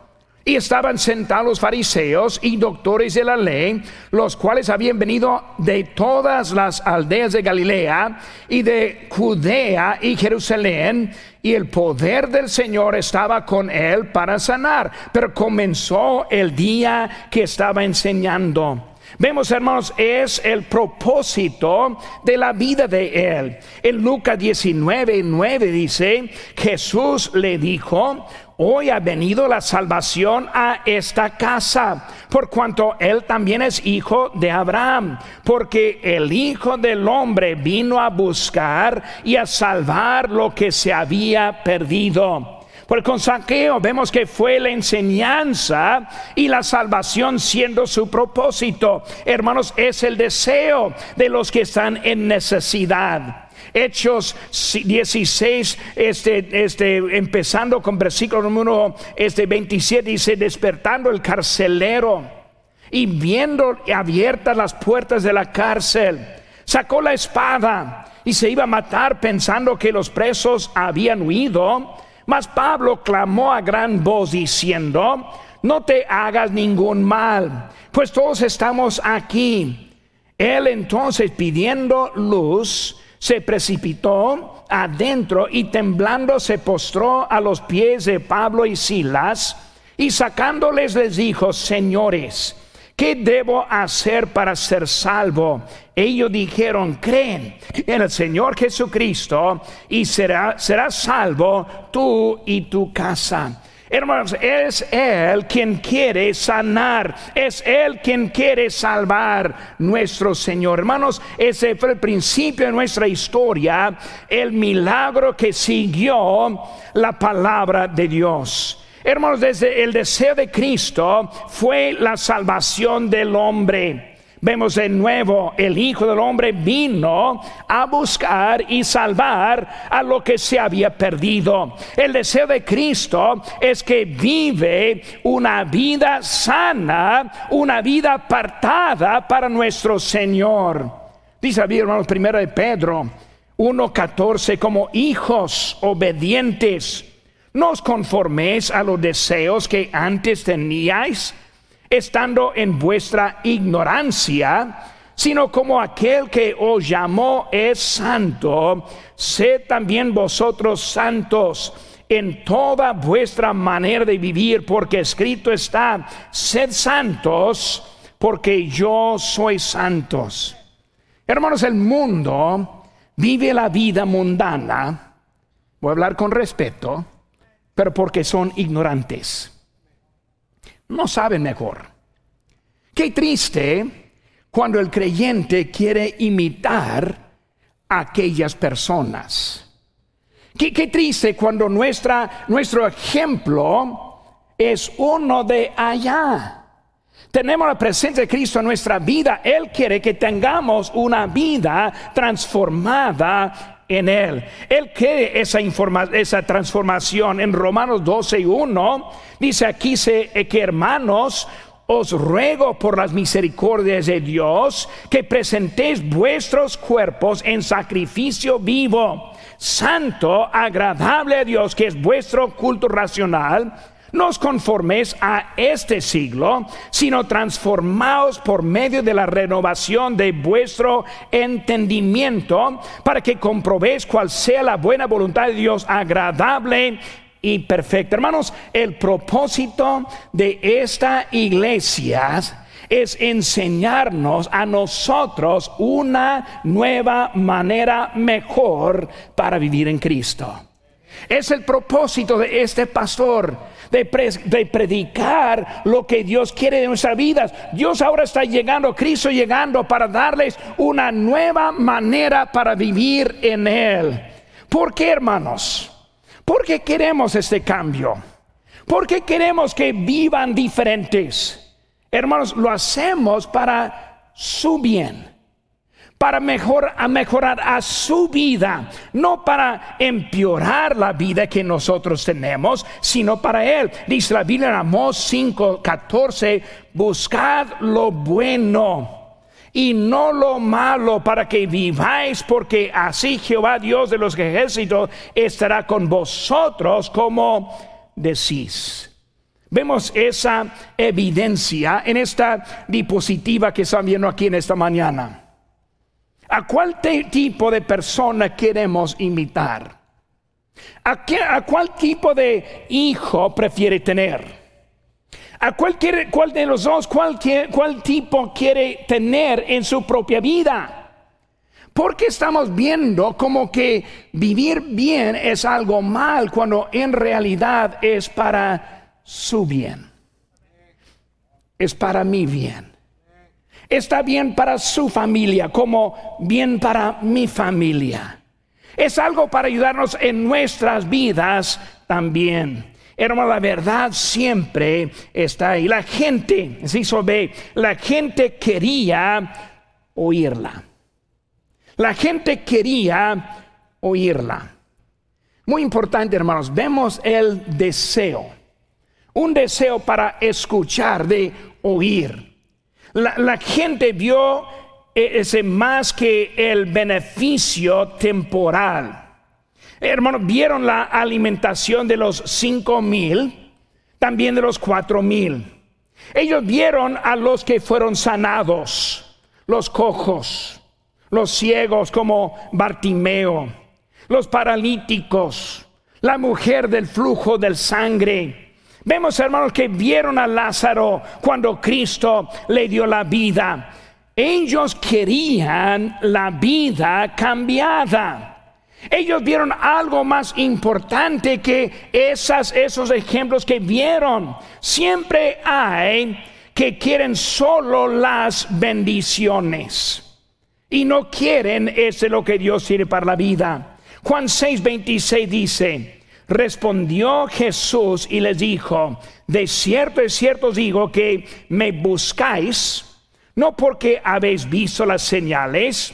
Y 0.43 0.55
estaban 0.55 0.97
sentados 0.97 1.45
los 1.45 1.59
fariseos 1.59 2.39
y 2.41 2.55
doctores 2.55 3.13
de 3.15 3.25
la 3.25 3.35
ley, 3.35 3.83
los 4.11 4.37
cuales 4.37 4.69
habían 4.69 4.97
venido 4.97 5.43
de 5.57 5.83
todas 5.83 6.51
las 6.51 6.79
aldeas 6.79 7.33
de 7.33 7.41
Galilea 7.41 8.19
y 8.47 8.61
de 8.61 9.07
Judea 9.09 9.99
y 10.01 10.15
Jerusalén, 10.15 11.11
y 11.41 11.53
el 11.53 11.67
poder 11.67 12.29
del 12.29 12.47
Señor 12.47 12.95
estaba 12.95 13.45
con 13.45 13.69
él 13.69 14.07
para 14.07 14.39
sanar. 14.39 14.89
Pero 15.11 15.33
comenzó 15.33 16.29
el 16.29 16.55
día 16.55 17.27
que 17.29 17.43
estaba 17.43 17.83
enseñando. 17.83 18.96
Vemos, 19.19 19.49
hermanos, 19.49 19.93
es 19.97 20.39
el 20.45 20.63
propósito 20.63 21.97
de 22.23 22.37
la 22.37 22.53
vida 22.53 22.87
de 22.87 23.39
él. 23.39 23.57
En 23.81 23.97
Lucas 24.03 24.37
19, 24.37 25.23
9 25.23 25.71
dice, 25.71 26.29
Jesús 26.55 27.31
le 27.33 27.57
dijo, 27.57 28.27
hoy 28.57 28.91
ha 28.91 28.99
venido 28.99 29.47
la 29.47 29.59
salvación 29.59 30.47
a 30.53 30.81
esta 30.85 31.31
casa, 31.31 32.07
por 32.29 32.49
cuanto 32.49 32.95
él 32.99 33.23
también 33.23 33.63
es 33.63 33.83
hijo 33.87 34.29
de 34.35 34.51
Abraham, 34.51 35.17
porque 35.43 35.99
el 36.03 36.31
Hijo 36.31 36.77
del 36.77 37.07
Hombre 37.07 37.55
vino 37.55 37.99
a 37.99 38.09
buscar 38.09 39.01
y 39.23 39.35
a 39.35 39.47
salvar 39.47 40.29
lo 40.29 40.53
que 40.53 40.71
se 40.71 40.93
había 40.93 41.63
perdido. 41.63 42.56
Por 42.87 43.03
con 43.03 43.19
saqueo 43.19 43.81
vemos 43.81 44.11
que 44.11 44.25
fue 44.25 44.61
la 44.61 44.69
enseñanza 44.69 46.07
y 46.35 46.47
la 46.47 46.63
salvación 46.63 47.37
siendo 47.37 47.85
su 47.85 48.09
propósito. 48.09 49.03
Hermanos, 49.25 49.73
es 49.75 50.03
el 50.03 50.15
deseo 50.15 50.93
de 51.17 51.27
los 51.27 51.51
que 51.51 51.61
están 51.61 51.99
en 52.05 52.29
necesidad. 52.29 53.49
Hechos 53.73 54.37
16, 54.73 55.77
este, 55.97 56.63
este, 56.63 56.97
empezando 57.17 57.81
con 57.81 57.99
versículo 57.99 58.43
número 58.43 58.95
este, 59.17 59.45
27, 59.45 60.09
dice, 60.09 60.37
despertando 60.37 61.09
el 61.09 61.21
carcelero 61.21 62.23
y 62.89 63.05
viendo 63.05 63.79
abiertas 63.93 64.55
las 64.55 64.73
puertas 64.73 65.23
de 65.23 65.33
la 65.33 65.51
cárcel, 65.51 66.25
sacó 66.63 67.01
la 67.01 67.11
espada 67.11 68.05
y 68.23 68.33
se 68.33 68.49
iba 68.49 68.63
a 68.63 68.67
matar 68.67 69.19
pensando 69.19 69.77
que 69.77 69.91
los 69.91 70.09
presos 70.09 70.71
habían 70.73 71.21
huido 71.21 72.06
mas 72.27 72.47
Pablo 72.47 73.01
clamó 73.03 73.51
a 73.51 73.61
gran 73.61 74.03
voz 74.03 74.31
diciendo, 74.31 75.27
no 75.63 75.81
te 75.81 76.05
hagas 76.07 76.51
ningún 76.51 77.03
mal, 77.03 77.69
pues 77.91 78.11
todos 78.11 78.41
estamos 78.41 79.01
aquí. 79.03 79.91
Él 80.37 80.67
entonces 80.67 81.31
pidiendo 81.31 82.11
luz, 82.15 82.97
se 83.17 83.41
precipitó 83.41 84.65
adentro 84.69 85.47
y 85.49 85.65
temblando 85.65 86.39
se 86.39 86.59
postró 86.59 87.31
a 87.31 87.39
los 87.41 87.61
pies 87.61 88.05
de 88.05 88.19
Pablo 88.19 88.65
y 88.65 88.75
Silas 88.75 89.55
y 89.95 90.11
sacándoles 90.11 90.95
les 90.95 91.15
dijo, 91.15 91.53
señores, 91.53 92.55
¿qué 92.97 93.13
debo 93.13 93.63
hacer 93.69 94.27
para 94.27 94.55
ser 94.55 94.87
salvo? 94.87 95.61
Ellos 95.95 96.31
dijeron, 96.31 96.95
creen 96.95 97.55
en 97.85 98.01
el 98.01 98.09
Señor 98.09 98.57
Jesucristo 98.57 99.61
y 99.87 100.03
será, 100.03 100.57
serás 100.57 100.95
salvo 100.95 101.65
tú 101.91 102.41
y 102.47 102.61
tu 102.61 102.91
casa. 102.91 103.61
Hermanos, 103.89 104.35
es 104.41 104.85
Él 104.91 105.45
quien 105.45 105.75
quiere 105.75 106.33
sanar, 106.33 107.15
es 107.33 107.63
Él 107.65 108.01
quien 108.01 108.29
quiere 108.29 108.69
salvar 108.69 109.75
nuestro 109.77 110.33
Señor. 110.35 110.79
Hermanos, 110.79 111.21
ese 111.37 111.75
fue 111.75 111.91
el 111.91 111.99
principio 111.99 112.65
de 112.65 112.71
nuestra 112.71 113.07
historia, 113.07 113.95
el 114.27 114.51
milagro 114.51 115.37
que 115.37 115.53
siguió 115.53 116.59
la 116.95 117.11
palabra 117.13 117.87
de 117.87 118.07
Dios. 118.07 118.86
Hermanos, 119.07 119.39
desde 119.39 119.85
el 119.85 119.93
deseo 119.93 120.35
de 120.35 120.51
Cristo 120.51 121.29
fue 121.47 121.93
la 121.93 122.17
salvación 122.17 123.09
del 123.09 123.33
hombre. 123.37 124.17
Vemos 124.41 124.75
de 124.75 124.89
nuevo, 124.89 125.53
el 125.55 125.77
Hijo 125.77 126.05
del 126.05 126.19
Hombre 126.19 126.51
vino 126.51 127.39
a 127.69 127.85
buscar 127.85 128.65
y 128.67 128.83
salvar 128.83 129.87
a 129.89 130.03
lo 130.03 130.21
que 130.21 130.37
se 130.37 130.59
había 130.59 130.89
perdido. 130.89 131.77
El 131.95 132.11
deseo 132.11 132.47
de 132.47 132.65
Cristo 132.65 133.41
es 133.61 133.81
que 133.81 134.03
vive 134.03 135.01
una 135.23 135.63
vida 135.63 136.21
sana, 136.21 137.47
una 137.51 137.81
vida 137.81 138.13
apartada 138.13 139.25
para 139.25 139.47
nuestro 139.47 139.99
Señor. 139.99 140.91
Dice 141.41 141.65
la 141.65 141.75
hermanos, 141.75 142.05
primero 142.05 142.39
de 142.39 142.49
Pedro 142.49 143.09
1.14, 143.57 144.59
como 144.59 144.89
hijos 144.91 145.77
obedientes 145.79 147.06
no 147.57 147.71
os 147.73 147.81
conforméis 147.81 148.69
a 148.69 148.83
los 148.85 149.01
deseos 149.01 149.67
que 149.67 149.89
antes 149.91 150.43
teníais, 150.43 151.33
estando 151.89 152.53
en 152.53 152.77
vuestra 152.77 153.39
ignorancia, 153.43 154.93
sino 155.15 155.51
como 155.51 155.81
aquel 155.81 156.29
que 156.29 156.53
os 156.53 156.87
llamó 156.87 157.49
es 157.51 157.79
santo, 157.79 158.85
sed 159.15 159.63
también 159.67 160.13
vosotros 160.13 160.81
santos 160.81 161.73
en 162.07 162.45
toda 162.45 162.93
vuestra 162.93 163.53
manera 163.53 164.05
de 164.05 164.19
vivir, 164.19 164.63
porque 164.63 164.99
escrito 164.99 165.51
está, 165.51 166.05
sed 166.29 166.69
santos, 166.69 167.83
porque 168.19 168.67
yo 168.67 169.15
soy 169.17 169.57
santos. 169.57 170.55
Hermanos, 171.25 171.63
el 171.63 171.73
mundo 171.73 172.83
vive 173.15 173.51
la 173.51 173.67
vida 173.67 174.05
mundana, 174.05 175.15
voy 175.81 175.89
a 175.89 175.91
hablar 175.93 176.15
con 176.15 176.29
respeto, 176.29 177.03
pero 177.77 177.93
porque 177.93 178.23
son 178.23 178.51
ignorantes. 178.55 179.53
No 180.87 181.07
saben 181.07 181.43
mejor. 181.43 181.85
Qué 182.91 183.11
triste 183.11 184.13
cuando 184.49 184.79
el 184.79 184.89
creyente 184.89 185.69
quiere 185.69 186.15
imitar 186.17 187.29
a 187.87 187.99
aquellas 187.99 188.55
personas. 188.55 189.63
Qué, 190.57 190.73
qué 190.73 190.87
triste 190.87 191.35
cuando 191.35 191.69
nuestra, 191.69 192.45
nuestro 192.47 192.87
ejemplo 192.87 194.23
es 194.57 194.91
uno 194.97 195.43
de 195.43 195.71
allá. 195.77 196.65
tenemos 197.29 197.67
la 197.67 197.77
presencia 197.77 198.21
de 198.21 198.27
Cristo 198.27 198.57
en 198.57 198.65
nuestra 198.65 198.97
vida, 198.97 199.41
Él 199.43 199.69
quiere 199.71 200.01
que 200.01 200.15
tengamos 200.15 200.91
una 200.95 201.27
vida 201.27 201.93
transformada 202.15 203.76
en 203.87 204.09
Él. 204.09 204.43
Él 204.69 204.91
quiere 204.93 205.39
esa, 205.39 205.59
esa 205.59 206.41
transformación. 206.43 207.39
En 207.39 207.53
Romanos 207.53 208.03
12 208.03 208.39
y 208.39 208.45
1 208.45 209.11
dice 209.39 209.65
aquí 209.65 209.95
que 209.95 210.59
hermanos, 210.59 211.47
os 211.89 212.11
ruego 212.11 212.77
por 212.77 212.97
las 212.97 213.13
misericordias 213.13 214.07
de 214.07 214.19
Dios 214.19 214.89
que 215.09 215.23
presentéis 215.23 216.07
vuestros 216.07 216.75
cuerpos 216.75 217.41
en 217.45 217.63
sacrificio 217.63 218.59
vivo, 218.59 219.31
santo, 219.55 220.49
agradable 220.53 221.37
a 221.37 221.45
Dios, 221.45 221.73
que 221.73 221.87
es 221.87 221.99
vuestro 221.99 222.53
culto 222.55 222.89
racional 222.89 223.73
no 224.11 224.27
os 224.27 224.39
conforméis 224.39 225.15
a 225.21 225.53
este 225.57 226.01
siglo, 226.01 226.65
sino 226.89 227.25
transformaos 227.25 228.39
por 228.39 228.63
medio 228.63 229.03
de 229.03 229.13
la 229.13 229.25
renovación 229.25 230.17
de 230.17 230.31
vuestro 230.31 231.05
entendimiento, 231.31 232.79
para 233.03 233.21
que 233.21 233.37
comprobéis 233.37 234.05
cuál 234.05 234.29
sea 234.29 234.63
la 234.63 234.77
buena 234.77 235.07
voluntad 235.07 235.47
de 235.47 235.53
Dios 235.53 235.85
agradable 235.87 236.99
y 237.41 237.59
perfecta. 237.59 238.15
Hermanos, 238.15 238.53
el 238.73 238.95
propósito 238.95 240.05
de 240.33 240.59
esta 240.61 241.27
iglesia 241.31 242.41
es 242.89 243.17
enseñarnos 243.19 244.49
a 244.51 244.65
nosotros 244.65 245.71
una 245.77 246.61
nueva 246.63 247.31
manera 247.35 248.11
mejor 248.15 249.09
para 249.35 249.59
vivir 249.59 249.87
en 249.87 249.99
Cristo. 249.99 250.66
Es 251.29 251.51
el 251.51 251.63
propósito 251.63 252.37
de 252.37 252.61
este 252.61 252.87
pastor 252.87 253.57
de, 253.91 254.65
predicar 254.71 255.81
lo 255.85 256.05
que 256.05 256.23
Dios 256.23 256.51
quiere 256.53 256.81
de 256.81 256.87
nuestras 256.87 257.17
vidas. 257.17 257.53
Dios 257.73 258.01
ahora 258.01 258.23
está 258.23 258.43
llegando, 258.43 258.95
Cristo 258.95 259.29
llegando 259.29 259.87
para 259.87 260.07
darles 260.07 260.57
una 260.77 261.11
nueva 261.11 261.71
manera 261.71 262.51
para 262.51 262.75
vivir 262.75 263.39
en 263.41 263.67
Él. 263.67 264.21
¿Por 264.69 264.93
qué, 264.93 265.09
hermanos? 265.11 265.91
¿Por 266.43 266.63
qué 266.63 266.81
queremos 266.81 267.35
este 267.35 267.61
cambio? 267.61 268.15
¿Por 268.85 269.05
qué 269.05 269.21
queremos 269.21 269.73
que 269.73 269.91
vivan 269.91 270.55
diferentes? 270.55 271.75
Hermanos, 272.09 272.55
lo 272.55 272.71
hacemos 272.71 273.47
para 273.47 274.31
su 274.33 274.79
bien 274.79 275.36
para 276.17 276.39
mejor, 276.39 276.91
a 276.97 277.07
mejorar 277.07 277.59
a 277.61 277.81
su 277.81 278.27
vida, 278.27 278.89
no 279.13 279.45
para 279.45 279.95
empeorar 279.99 280.97
la 280.97 281.13
vida 281.13 281.47
que 281.47 281.63
nosotros 281.63 282.25
tenemos, 282.25 282.85
sino 283.01 283.41
para 283.41 283.63
Él. 283.63 283.91
Dice 284.07 284.33
la 284.33 284.43
Biblia 284.43 284.69
en 284.69 284.75
Amós 284.75 285.17
5, 285.17 285.81
14, 285.81 286.63
buscad 286.93 287.67
lo 287.81 288.11
bueno 288.11 289.17
y 289.73 289.93
no 289.93 290.31
lo 290.31 290.59
malo 290.59 291.23
para 291.23 291.47
que 291.47 291.67
viváis, 291.67 292.41
porque 292.41 292.91
así 292.91 293.37
Jehová 293.37 293.77
Dios 293.77 294.09
de 294.09 294.17
los 294.17 294.37
ejércitos 294.37 295.11
estará 295.35 295.85
con 295.85 296.09
vosotros 296.09 297.11
como 297.11 297.77
decís. 298.15 299.13
Vemos 299.69 300.11
esa 300.15 300.65
evidencia 300.97 302.01
en 302.05 302.17
esta 302.17 302.85
diapositiva 302.87 303.71
que 303.71 303.83
están 303.83 304.05
viendo 304.05 304.27
aquí 304.27 304.47
en 304.47 304.55
esta 304.55 304.75
mañana. 304.75 305.46
¿A 306.49 306.65
cuál 306.65 306.99
tipo 307.01 307.69
de 307.69 307.81
persona 307.81 308.55
queremos 308.55 309.15
imitar? 309.19 309.97
¿A, 311.03 311.61
cuál 311.65 311.95
tipo 311.95 312.33
de 312.33 312.85
hijo 312.89 313.53
prefiere 313.53 313.99
tener? 313.99 314.57
¿A 315.59 315.75
cuál, 315.75 315.97
cuál 316.31 316.53
de 316.53 316.65
los 316.65 316.83
dos, 316.83 317.07
cuál, 317.07 317.39
cuál 317.71 318.01
tipo 318.01 318.53
quiere 318.53 319.05
tener 319.07 319.65
en 319.67 319.83
su 319.83 320.03
propia 320.03 320.39
vida? 320.39 321.03
Porque 321.91 322.27
estamos 322.27 322.73
viendo 322.73 323.35
como 323.35 323.71
que 323.71 324.03
vivir 324.31 324.81
bien 324.81 325.35
es 325.35 325.65
algo 325.65 326.01
mal 326.01 326.51
cuando 326.51 326.89
en 326.91 327.11
realidad 327.11 327.97
es 328.03 328.29
para 328.29 329.19
su 329.23 329.65
bien. 329.65 330.11
Es 331.79 331.93
para 331.93 332.23
mi 332.23 332.45
bien 332.45 332.96
está 333.89 334.21
bien 334.21 334.55
para 334.55 334.77
su 334.77 335.09
familia 335.09 335.69
como 335.69 336.37
bien 336.39 336.79
para 336.79 337.19
mi 337.21 337.47
familia. 337.47 338.39
Es 338.95 339.19
algo 339.19 339.47
para 339.47 339.67
ayudarnos 339.67 340.17
en 340.19 340.43
nuestras 340.43 341.07
vidas 341.07 341.79
también. 342.07 342.97
Hermano, 343.15 343.49
la 343.49 343.59
verdad 343.59 344.11
siempre 344.11 345.11
está 345.33 345.71
ahí. 345.71 345.87
La 345.87 346.03
gente, 346.03 346.79
si 346.85 347.01
ve, 347.23 347.51
la 347.73 347.95
gente 347.95 348.55
quería 348.55 349.77
oírla. 350.13 350.83
La 351.95 352.13
gente 352.13 352.63
quería 352.63 353.65
oírla. 354.01 354.71
Muy 355.65 355.81
importante, 355.81 356.35
hermanos, 356.35 356.73
vemos 356.73 357.19
el 357.23 357.77
deseo. 357.77 358.49
Un 359.33 359.53
deseo 359.53 359.99
para 359.99 360.37
escuchar, 360.39 361.27
de 361.27 361.51
oír. 361.81 362.46
La, 363.17 363.57
gente 363.57 364.13
vio 364.13 364.63
e, 365.15 365.39
ese 365.39 365.63
más 365.63 366.13
que 366.13 366.53
el 366.55 366.85
beneficio 366.85 368.09
temporal. 368.09 369.25
Hermanos, 369.99 370.41
vieron 370.45 370.85
la 370.85 371.01
alimentación 371.01 372.07
de 372.07 372.15
los 372.15 372.43
cinco 372.45 373.01
mil, 373.01 373.73
también 374.19 374.53
de 374.53 374.61
los 374.61 374.77
cuatro 374.77 375.23
mil. 375.23 375.65
Ellos 376.31 376.63
vieron 376.63 377.17
a 377.17 377.35
los 377.35 377.63
que 377.63 377.79
fueron 377.79 378.15
sanados, 378.15 379.41
los 379.65 379.89
cojos, 379.89 380.79
los 381.31 381.49
ciegos 381.49 382.11
como 382.11 382.55
Bartimeo, 382.71 383.67
los 384.27 384.47
paralíticos, 384.47 385.87
la 386.21 386.37
mujer 386.37 386.87
del 386.87 387.07
flujo 387.07 387.57
del 387.57 387.77
sangre 387.77 388.66
Vemos, 389.07 389.39
hermanos, 389.39 389.71
que 389.71 389.87
vieron 389.87 390.37
a 390.37 390.45
Lázaro 390.45 391.21
cuando 391.39 391.79
Cristo 391.79 392.49
le 392.67 392.89
dio 392.89 393.05
la 393.05 393.23
vida. 393.23 393.89
Ellos 394.35 394.95
querían 394.95 396.17
la 396.23 396.49
vida 396.49 397.33
cambiada. 397.33 398.75
Ellos 399.09 399.41
vieron 399.41 399.71
algo 399.71 400.25
más 400.25 400.53
importante 400.57 401.59
que 401.61 402.09
esas, 402.11 402.73
esos 402.73 403.09
ejemplos 403.11 403.65
que 403.65 403.79
vieron. 403.79 404.57
Siempre 404.81 405.59
hay 405.63 406.37
que 406.73 406.97
quieren 406.97 407.37
solo 407.37 408.09
las 408.09 408.67
bendiciones 408.77 410.37
y 410.89 411.05
no 411.05 411.29
quieren 411.29 411.87
ese 411.95 412.27
lo 412.27 412.43
que 412.43 412.57
Dios 412.57 412.85
quiere 412.85 413.05
para 413.05 413.25
la 413.25 413.37
vida. 413.37 413.99
Juan 414.21 414.49
6:26 414.49 415.47
dice, 415.47 416.16
Respondió 416.47 417.47
Jesús 417.47 418.25
y 418.29 418.39
les 418.39 418.57
dijo, 418.57 419.19
de 419.47 419.67
cierto, 419.67 420.21
de 420.21 420.29
cierto 420.29 420.67
os 420.67 420.75
digo 420.75 421.11
que 421.11 421.45
me 421.69 421.91
buscáis, 421.91 423.03
no 423.55 423.75
porque 423.75 424.21
habéis 424.23 424.69
visto 424.69 425.05
las 425.05 425.23
señales, 425.23 426.13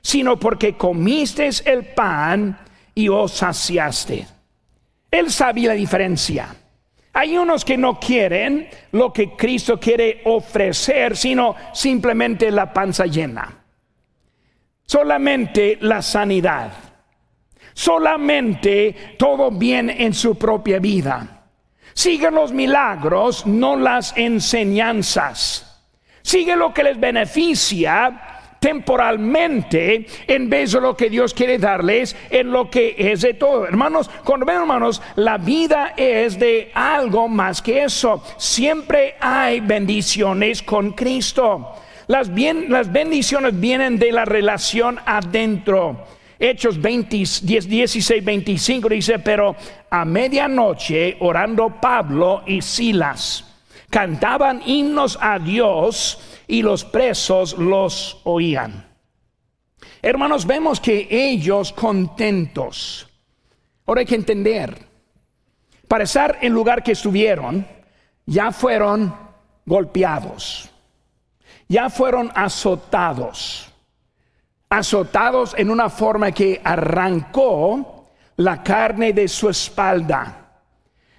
sino 0.00 0.38
porque 0.38 0.74
comisteis 0.74 1.62
el 1.66 1.84
pan 1.84 2.58
y 2.94 3.08
os 3.08 3.32
saciaste. 3.32 4.26
Él 5.10 5.30
sabía 5.30 5.68
la 5.68 5.74
diferencia. 5.74 6.56
Hay 7.12 7.36
unos 7.36 7.64
que 7.64 7.76
no 7.76 8.00
quieren 8.00 8.68
lo 8.92 9.12
que 9.12 9.36
Cristo 9.36 9.78
quiere 9.78 10.22
ofrecer, 10.24 11.16
sino 11.16 11.54
simplemente 11.72 12.50
la 12.50 12.72
panza 12.72 13.04
llena. 13.06 13.64
Solamente 14.86 15.78
la 15.80 16.02
sanidad 16.02 16.72
solamente 17.74 19.16
todo 19.18 19.50
bien 19.50 19.90
en 19.90 20.14
su 20.14 20.36
propia 20.36 20.78
vida. 20.78 21.42
Sigan 21.92 22.34
los 22.34 22.52
milagros, 22.52 23.46
no 23.46 23.76
las 23.76 24.16
enseñanzas. 24.16 25.82
Sigue 26.22 26.56
lo 26.56 26.72
que 26.72 26.84
les 26.84 26.98
beneficia 26.98 28.34
temporalmente 28.64 30.06
en 30.26 30.48
vez 30.48 30.72
de 30.72 30.80
lo 30.80 30.96
que 30.96 31.10
Dios 31.10 31.34
quiere 31.34 31.58
darles 31.58 32.16
en 32.30 32.50
lo 32.50 32.70
que 32.70 32.94
es 32.96 33.20
de 33.20 33.34
todo. 33.34 33.66
Hermanos, 33.66 34.10
cuando 34.24 34.46
ven 34.46 34.56
hermanos, 34.56 35.02
la 35.16 35.36
vida 35.36 35.92
es 35.98 36.38
de 36.38 36.72
algo 36.72 37.28
más 37.28 37.60
que 37.60 37.84
eso. 37.84 38.24
Siempre 38.38 39.16
hay 39.20 39.60
bendiciones 39.60 40.62
con 40.62 40.92
Cristo. 40.92 41.74
Las, 42.06 42.32
bendiciones 42.32 43.60
vienen 43.60 43.98
de 43.98 44.12
la 44.12 44.24
relación 44.24 44.98
adentro. 45.04 46.06
Hechos 46.38 46.80
20, 46.80 47.16
16, 47.16 48.24
25 48.24 48.88
dice, 48.88 49.18
pero 49.18 49.54
a 49.90 50.04
medianoche 50.04 51.16
orando 51.20 51.80
Pablo 51.80 52.42
y 52.46 52.60
Silas 52.60 53.44
cantaban 53.90 54.60
himnos 54.66 55.16
a 55.20 55.38
Dios 55.38 56.18
y 56.48 56.62
los 56.62 56.84
presos 56.84 57.56
los 57.56 58.20
oían. 58.24 58.88
Hermanos, 60.02 60.46
vemos 60.46 60.80
que 60.80 61.06
ellos 61.10 61.72
contentos. 61.72 63.08
Ahora 63.86 64.00
hay 64.00 64.06
que 64.06 64.16
entender, 64.16 64.76
para 65.86 66.04
estar 66.04 66.38
en 66.40 66.52
lugar 66.52 66.82
que 66.82 66.92
estuvieron, 66.92 67.66
ya 68.26 68.50
fueron 68.50 69.14
golpeados, 69.64 70.70
ya 71.68 71.88
fueron 71.88 72.30
azotados, 72.34 73.70
azotados 74.78 75.54
en 75.56 75.70
una 75.70 75.88
forma 75.88 76.32
que 76.32 76.60
arrancó 76.64 78.08
la 78.36 78.62
carne 78.62 79.12
de 79.12 79.28
su 79.28 79.48
espalda, 79.48 80.50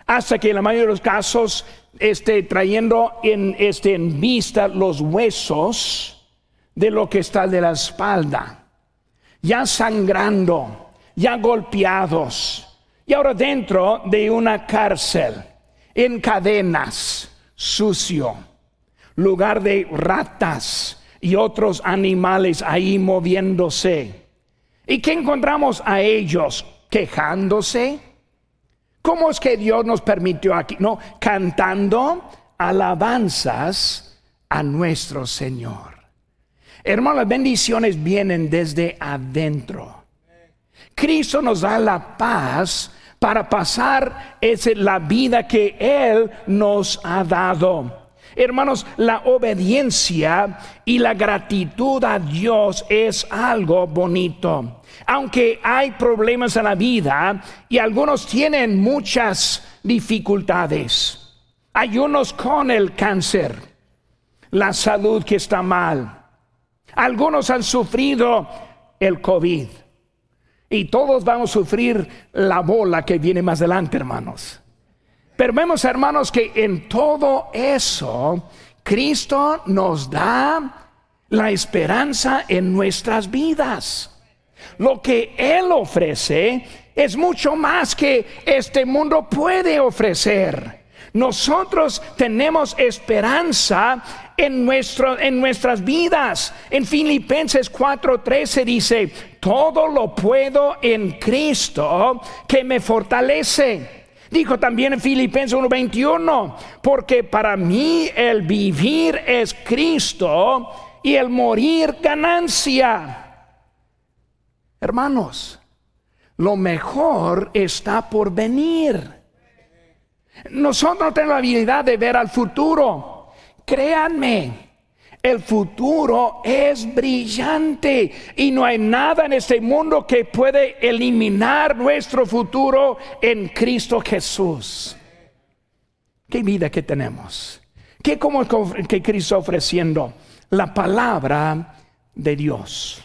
hasta 0.05 0.37
que 0.37 0.49
en 0.49 0.55
la 0.55 0.61
mayoría 0.61 0.85
de 0.85 0.91
los 0.91 1.01
casos 1.01 1.65
esté 1.97 2.43
trayendo 2.43 3.13
en, 3.23 3.55
este, 3.57 3.95
en 3.95 4.19
vista 4.19 4.67
los 4.67 4.99
huesos 4.99 6.27
de 6.75 6.91
lo 6.91 7.09
que 7.09 7.19
está 7.19 7.47
de 7.47 7.61
la 7.61 7.71
espalda, 7.71 8.65
ya 9.41 9.65
sangrando, 9.65 10.91
ya 11.15 11.37
golpeados, 11.37 12.77
y 13.05 13.13
ahora 13.13 13.33
dentro 13.33 14.01
de 14.05 14.29
una 14.29 14.65
cárcel, 14.65 15.35
en 15.93 16.19
cadenas, 16.19 17.31
sucio, 17.55 18.35
lugar 19.15 19.63
de 19.63 19.87
ratas 19.89 21.01
y 21.25 21.35
otros 21.35 21.81
animales 21.83 22.61
ahí 22.61 22.99
moviéndose. 22.99 24.27
¿Y 24.85 25.01
qué 25.01 25.13
encontramos 25.13 25.81
a 25.83 25.99
ellos? 25.99 26.63
Quejándose. 26.87 27.99
¿Cómo 29.01 29.31
es 29.31 29.39
que 29.39 29.57
Dios 29.57 29.83
nos 29.85 30.01
permitió 30.01 30.53
aquí? 30.53 30.77
No, 30.77 30.99
cantando 31.19 32.29
alabanzas 32.59 34.19
a 34.49 34.61
nuestro 34.61 35.25
Señor. 35.25 35.95
Hermanos, 36.83 37.17
las 37.17 37.27
bendiciones 37.27 38.03
vienen 38.03 38.47
desde 38.47 38.95
adentro. 38.99 40.03
Cristo 40.93 41.41
nos 41.41 41.61
da 41.61 41.79
la 41.79 42.15
paz 42.17 42.91
para 43.17 43.49
pasar 43.49 44.37
la 44.75 44.99
vida 44.99 45.47
que 45.47 45.75
Él 45.79 46.29
nos 46.45 46.99
ha 47.03 47.23
dado. 47.23 48.04
Hermanos, 48.35 48.85
la 48.97 49.19
obediencia 49.25 50.59
y 50.83 50.99
la 50.99 51.13
gratitud 51.13 52.03
a 52.03 52.19
Dios 52.19 52.85
es 52.89 53.25
algo 53.31 53.87
bonito. 53.87 54.81
Aunque 55.07 55.59
hay 55.63 55.91
problemas 55.91 56.55
en 56.57 56.65
la 56.65 56.75
vida 56.75 57.41
y 57.69 57.77
algunos 57.77 58.27
tienen 58.27 58.79
muchas 58.79 59.79
dificultades. 59.83 61.21
Hay 61.73 61.97
unos 61.97 62.33
con 62.33 62.71
el 62.71 62.93
cáncer, 62.93 63.55
la 64.51 64.73
salud 64.73 65.23
que 65.23 65.35
está 65.35 65.61
mal. 65.61 66.23
Algunos 66.95 67.49
han 67.49 67.63
sufrido 67.63 68.47
el 68.99 69.21
COVID. 69.21 69.67
Y 70.69 70.85
todos 70.85 71.23
vamos 71.23 71.51
a 71.51 71.53
sufrir 71.53 72.07
la 72.33 72.61
bola 72.61 73.05
que 73.05 73.17
viene 73.17 73.41
más 73.41 73.61
adelante, 73.61 73.97
hermanos. 73.97 74.61
Pero 75.35 75.53
vemos, 75.53 75.83
hermanos, 75.83 76.31
que 76.31 76.51
en 76.55 76.87
todo 76.87 77.49
eso, 77.53 78.49
Cristo 78.83 79.63
nos 79.65 80.09
da 80.09 80.89
la 81.29 81.51
esperanza 81.51 82.45
en 82.47 82.73
nuestras 82.73 83.29
vidas. 83.29 84.11
Lo 84.77 85.01
que 85.01 85.33
Él 85.37 85.71
ofrece 85.71 86.65
es 86.95 87.17
mucho 87.17 87.55
más 87.55 87.95
que 87.95 88.25
este 88.45 88.85
mundo 88.85 89.27
puede 89.29 89.79
ofrecer. 89.79 90.85
Nosotros 91.13 92.01
tenemos 92.17 92.75
esperanza 92.77 94.03
en, 94.35 94.65
nuestro, 94.65 95.17
en 95.17 95.39
nuestras 95.39 95.83
vidas. 95.83 96.53
En 96.69 96.85
Filipenses 96.85 97.71
4:13 97.71 98.65
dice, 98.65 99.07
todo 99.39 99.87
lo 99.87 100.13
puedo 100.13 100.77
en 100.81 101.13
Cristo 101.13 102.21
que 102.47 102.63
me 102.63 102.79
fortalece. 102.79 104.04
Dijo 104.31 104.57
también 104.57 104.93
en 104.93 105.01
Filipenses 105.01 105.57
1:21, 105.57 106.55
porque 106.81 107.23
para 107.23 107.55
mí 107.55 108.09
el 108.15 108.41
vivir 108.41 109.21
es 109.25 109.53
Cristo 109.53 110.99
y 111.03 111.15
el 111.15 111.29
morir 111.29 111.97
ganancia. 112.01 113.21
Hermanos, 114.81 115.59
lo 116.37 116.55
mejor 116.55 117.51
está 117.53 118.09
por 118.09 118.31
venir. 118.31 119.13
Nosotros 120.49 121.13
tenemos 121.13 121.33
la 121.33 121.37
habilidad 121.37 121.85
de 121.85 121.97
ver 121.97 122.17
al 122.17 122.29
futuro. 122.29 123.29
Créanme, 123.65 124.64
el 125.25 125.39
futuro 125.41 126.41
es 126.43 126.93
brillante 126.93 128.11
y 128.35 128.51
no 128.51 128.63
hay 128.63 128.77
nada 128.77 129.25
en 129.25 129.33
este 129.33 129.59
mundo 129.59 130.05
que 130.05 130.23
puede 130.23 130.87
eliminar 130.87 131.75
nuestro 131.75 132.27
futuro 132.27 132.99
en 133.19 133.47
Cristo 133.47 133.99
Jesús. 134.01 134.95
¿Qué 136.29 136.43
vida 136.43 136.69
que 136.69 136.83
tenemos? 136.83 137.59
¿Qué 138.03 138.19
como 138.19 138.45
que 138.87 139.01
Cristo 139.01 139.39
ofreciendo? 139.39 140.13
La 140.51 140.71
palabra 140.71 141.73
de 142.13 142.35
Dios. 142.35 143.03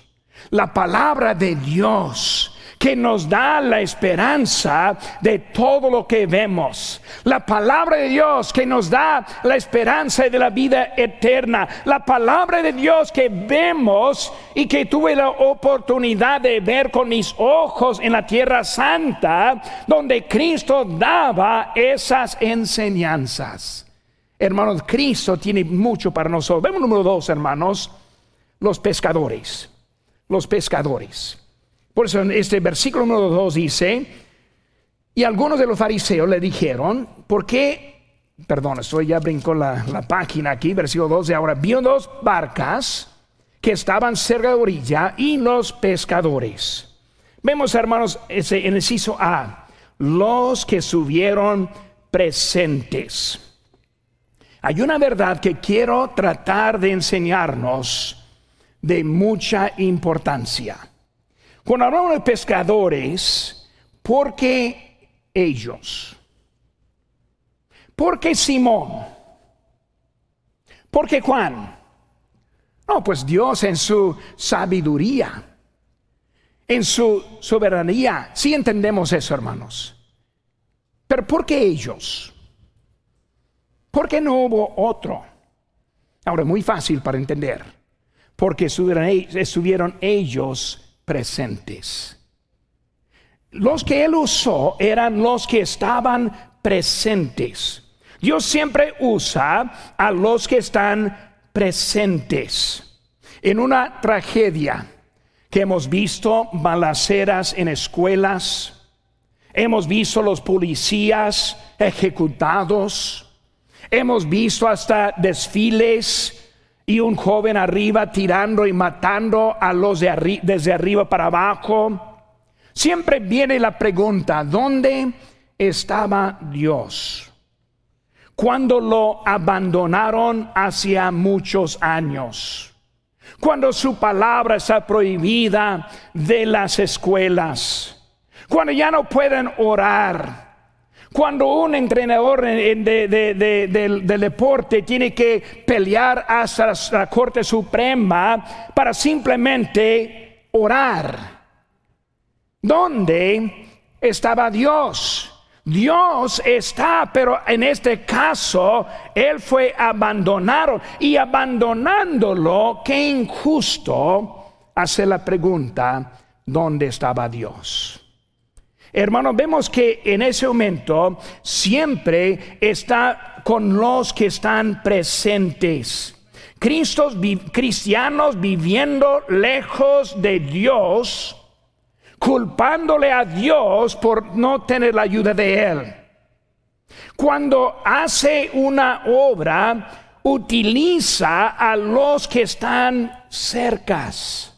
La 0.50 0.74
palabra 0.74 1.35
de 1.35 1.54
Dios 1.54 2.54
que 2.80 2.96
nos 2.96 3.28
da 3.28 3.60
la 3.60 3.82
esperanza 3.82 4.96
de 5.20 5.38
todo 5.38 5.90
lo 5.90 6.06
que 6.06 6.24
vemos. 6.24 7.02
La 7.24 7.44
palabra 7.44 7.98
de 7.98 8.08
Dios 8.08 8.54
que 8.54 8.64
nos 8.64 8.88
da 8.88 9.26
la 9.42 9.54
esperanza 9.54 10.30
de 10.30 10.38
la 10.38 10.48
vida 10.48 10.94
eterna. 10.96 11.68
La 11.84 12.02
palabra 12.02 12.62
de 12.62 12.72
Dios 12.72 13.12
que 13.12 13.28
vemos 13.28 14.32
y 14.54 14.66
que 14.66 14.86
tuve 14.86 15.14
la 15.14 15.28
oportunidad 15.28 16.40
de 16.40 16.60
ver 16.60 16.90
con 16.90 17.10
mis 17.10 17.34
ojos 17.36 18.00
en 18.00 18.12
la 18.12 18.24
tierra 18.24 18.64
santa, 18.64 19.60
donde 19.86 20.26
Cristo 20.26 20.86
daba 20.86 21.72
esas 21.74 22.38
enseñanzas. 22.40 23.86
Hermanos, 24.38 24.84
Cristo 24.86 25.36
tiene 25.36 25.64
mucho 25.64 26.12
para 26.12 26.30
nosotros. 26.30 26.62
Vemos 26.62 26.80
número 26.80 27.02
dos, 27.02 27.28
hermanos, 27.28 27.90
los 28.58 28.80
pescadores. 28.80 29.68
Los 30.28 30.46
pescadores. 30.46 31.39
Por 31.94 32.07
eso 32.07 32.20
en 32.20 32.31
este 32.31 32.61
versículo 32.61 33.05
número 33.05 33.29
2 33.29 33.55
dice, 33.55 34.07
y 35.14 35.24
algunos 35.24 35.59
de 35.59 35.66
los 35.66 35.79
fariseos 35.79 36.29
le 36.29 36.40
dijeron, 36.40 37.09
¿por 37.26 37.44
qué? 37.44 37.88
Perdón, 38.46 38.81
estoy 38.81 39.07
ya 39.07 39.18
brincó 39.18 39.55
la, 39.55 39.85
la 39.90 40.03
página 40.03 40.53
aquí, 40.53 40.72
versículo 40.72 41.09
2 41.09 41.31
ahora, 41.31 41.55
vio 41.55 41.83
dos 41.83 42.09
barcas 42.22 43.11
que 43.61 43.72
estaban 43.72 44.16
cerca 44.16 44.48
de 44.48 44.55
orilla 44.55 45.14
y 45.16 45.37
los 45.37 45.72
pescadores. 45.72 46.88
Vemos, 47.42 47.74
hermanos, 47.74 48.18
ese, 48.29 48.59
en 48.61 48.68
el 48.68 48.76
inciso 48.76 49.16
A, 49.18 49.66
los 49.98 50.64
que 50.64 50.81
subieron 50.81 51.68
presentes. 52.11 53.59
Hay 54.62 54.81
una 54.81 54.98
verdad 54.98 55.40
que 55.40 55.59
quiero 55.59 56.11
tratar 56.14 56.79
de 56.79 56.92
enseñarnos 56.92 58.16
de 58.83 59.05
mucha 59.05 59.72
importancia. 59.79 60.89
Cuando 61.70 61.87
hablamos 61.87 62.14
de 62.14 62.20
pescadores, 62.22 63.70
¿por 64.02 64.35
qué 64.35 65.09
ellos? 65.33 66.16
¿Por 67.94 68.18
qué 68.18 68.35
Simón? 68.35 69.04
¿Por 70.90 71.06
qué 71.06 71.20
Juan? 71.20 71.78
No, 72.88 73.04
pues 73.04 73.24
Dios 73.24 73.62
en 73.62 73.76
su 73.76 74.16
sabiduría, 74.35 75.59
en 76.66 76.83
su 76.83 77.38
soberanía, 77.38 78.33
sí 78.35 78.52
entendemos 78.52 79.12
eso, 79.12 79.33
hermanos. 79.33 79.94
Pero 81.06 81.24
¿por 81.24 81.46
qué 81.46 81.61
ellos? 81.62 82.35
¿Por 83.92 84.09
qué 84.09 84.20
no 84.20 84.35
hubo 84.40 84.74
otro? 84.76 85.24
Ahora, 86.24 86.44
muy 86.44 86.62
fácil 86.62 87.00
para 87.00 87.16
entender. 87.16 87.64
Porque 88.35 88.64
estuvieron 88.64 89.94
ellos 90.00 90.89
presentes. 91.11 92.16
Los 93.51 93.83
que 93.83 94.05
él 94.05 94.14
usó 94.14 94.77
eran 94.79 95.20
los 95.20 95.44
que 95.44 95.62
estaban 95.62 96.31
presentes. 96.62 97.83
Dios 98.20 98.44
siempre 98.44 98.94
usa 99.01 99.94
a 99.99 100.12
los 100.12 100.46
que 100.46 100.59
están 100.59 101.35
presentes. 101.53 103.01
En 103.42 103.59
una 103.59 104.01
tragedia 104.01 104.87
que 105.51 105.62
hemos 105.62 105.88
visto 105.88 106.49
balaceras 106.53 107.55
en 107.59 107.66
escuelas, 107.66 108.81
hemos 109.53 109.88
visto 109.88 110.23
los 110.23 110.40
policías 110.40 111.57
ejecutados, 111.77 113.29
hemos 113.90 114.29
visto 114.29 114.68
hasta 114.68 115.12
desfiles 115.16 116.39
y 116.90 116.98
un 116.98 117.14
joven 117.14 117.57
arriba 117.57 118.11
tirando 118.11 118.66
y 118.66 118.72
matando 118.72 119.57
a 119.61 119.72
los 119.72 120.00
de 120.00 120.40
desde 120.42 120.72
arriba 120.72 121.09
para 121.09 121.26
abajo. 121.26 122.18
Siempre 122.72 123.20
viene 123.20 123.61
la 123.61 123.79
pregunta, 123.79 124.42
¿dónde 124.42 125.12
estaba 125.57 126.37
Dios? 126.50 127.33
Cuando 128.35 128.81
lo 128.81 129.22
abandonaron 129.24 130.50
hacía 130.53 131.12
muchos 131.12 131.79
años. 131.81 132.74
Cuando 133.38 133.72
su 133.72 133.94
palabra 133.94 134.57
está 134.57 134.85
prohibida 134.85 135.87
de 136.12 136.44
las 136.44 136.81
escuelas. 136.81 138.05
Cuando 138.48 138.72
ya 138.72 138.90
no 138.90 139.05
pueden 139.05 139.48
orar 139.59 140.49
Cuando 141.12 141.46
un 141.46 141.75
entrenador 141.75 142.42
del, 142.42 144.07
deporte 144.07 144.83
tiene 144.83 145.12
que 145.12 145.42
pelear 145.66 146.25
hasta 146.29 146.73
la 146.92 147.09
Corte 147.09 147.42
Suprema 147.42 148.70
para 148.73 148.94
simplemente 148.94 150.46
orar. 150.53 151.40
¿Dónde 152.62 153.68
estaba 154.01 154.51
Dios? 154.51 155.37
Dios 155.64 156.40
está, 156.44 157.11
pero 157.12 157.40
en 157.46 157.64
este 157.64 158.05
caso 158.05 158.87
Él 159.14 159.40
fue 159.40 159.75
abandonado 159.77 160.81
y 161.01 161.16
abandonándolo, 161.16 162.83
qué 162.85 163.11
injusto 163.11 164.70
hace 164.75 165.05
la 165.07 165.25
pregunta, 165.25 166.12
¿dónde 166.46 166.87
estaba 166.87 167.29
Dios? 167.29 167.99
Hermanos, 168.92 169.37
vemos 169.37 169.70
que 169.70 170.03
en 170.05 170.22
ese 170.22 170.46
momento 170.48 171.18
siempre 171.42 172.59
está 172.61 173.42
con 173.44 173.76
los 173.76 174.12
que 174.12 174.26
están 174.26 174.83
presentes. 174.83 176.16
cristianos 176.59 178.40
viviendo 178.40 179.22
lejos 179.29 180.20
de 180.20 180.40
Dios, 180.40 181.37
culpándole 182.18 183.12
a 183.12 183.24
Dios 183.24 183.96
por 183.96 184.37
no 184.37 184.62
tener 184.62 184.94
la 184.94 185.03
ayuda 185.03 185.35
de 185.35 185.62
Él. 185.62 185.94
Cuando 187.16 187.81
hace 187.85 188.50
una 188.53 189.05
obra, 189.07 190.18
utiliza 190.22 191.48
a 191.48 191.76
los 191.76 192.26
que 192.26 192.42
están 192.42 193.24
cercas. 193.29 194.57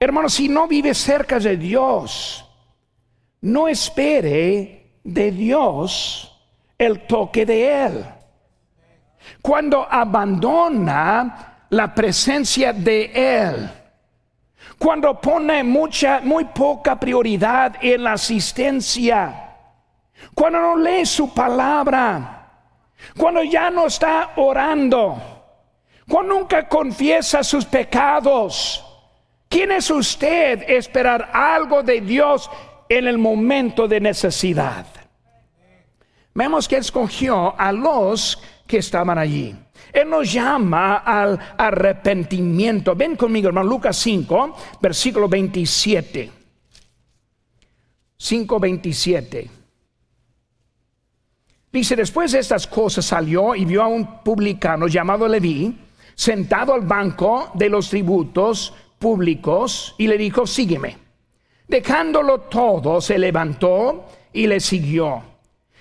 Hermanos, 0.00 0.34
si 0.34 0.48
no 0.48 0.66
vive 0.66 0.94
cerca 0.94 1.38
de 1.38 1.56
Dios, 1.56 2.45
no 3.46 3.68
espere 3.68 4.98
de 5.04 5.30
Dios 5.30 6.36
el 6.76 7.06
toque 7.06 7.46
de 7.46 7.84
Él. 7.84 8.04
Cuando 9.40 9.86
abandona 9.88 11.66
la 11.70 11.94
presencia 11.94 12.72
de 12.72 13.04
Él, 13.14 13.70
cuando 14.78 15.20
pone 15.20 15.62
mucha, 15.62 16.20
muy 16.22 16.46
poca 16.46 16.98
prioridad 16.98 17.76
en 17.80 18.02
la 18.02 18.14
asistencia, 18.14 19.54
cuando 20.34 20.60
no 20.60 20.76
lee 20.76 21.06
su 21.06 21.32
palabra, 21.32 22.50
cuando 23.16 23.44
ya 23.44 23.70
no 23.70 23.86
está 23.86 24.32
orando, 24.36 25.22
cuando 26.08 26.34
nunca 26.34 26.68
confiesa 26.68 27.44
sus 27.44 27.64
pecados. 27.64 28.82
¿Quién 29.48 29.70
es 29.70 29.88
usted 29.88 30.68
esperar 30.68 31.30
algo 31.32 31.84
de 31.84 32.00
Dios 32.00 32.50
en 32.88 33.06
el 33.06 33.18
momento 33.18 33.88
de 33.88 34.00
necesidad? 34.00 34.86
Vemos 36.34 36.68
que 36.68 36.76
escogió 36.76 37.58
a 37.58 37.72
los 37.72 38.38
que 38.66 38.78
estaban 38.78 39.16
allí. 39.16 39.54
Él 39.92 40.10
nos 40.10 40.30
llama 40.30 40.96
al 40.96 41.38
arrepentimiento. 41.56 42.94
Ven 42.94 43.16
conmigo, 43.16 43.48
hermano, 43.48 43.70
Lucas 43.70 43.96
5, 43.96 44.56
versículo 44.82 45.28
27. 45.28 46.30
5, 48.18 48.60
27. 48.60 49.50
Dice, 51.72 51.96
después 51.96 52.32
de 52.32 52.38
estas 52.38 52.66
cosas 52.66 53.04
salió 53.04 53.54
y 53.54 53.64
vio 53.64 53.82
a 53.82 53.86
un 53.86 54.22
publicano 54.22 54.88
llamado 54.88 55.28
Leví, 55.28 55.78
sentado 56.14 56.74
al 56.74 56.82
banco 56.82 57.50
de 57.54 57.68
los 57.68 57.90
tributos 57.90 58.74
públicos, 58.98 59.94
y 59.98 60.06
le 60.06 60.18
dijo, 60.18 60.46
sígueme. 60.46 61.05
Dejándolo 61.68 62.40
todo, 62.42 63.00
se 63.00 63.18
levantó 63.18 64.06
y 64.32 64.46
le 64.46 64.60
siguió. 64.60 65.22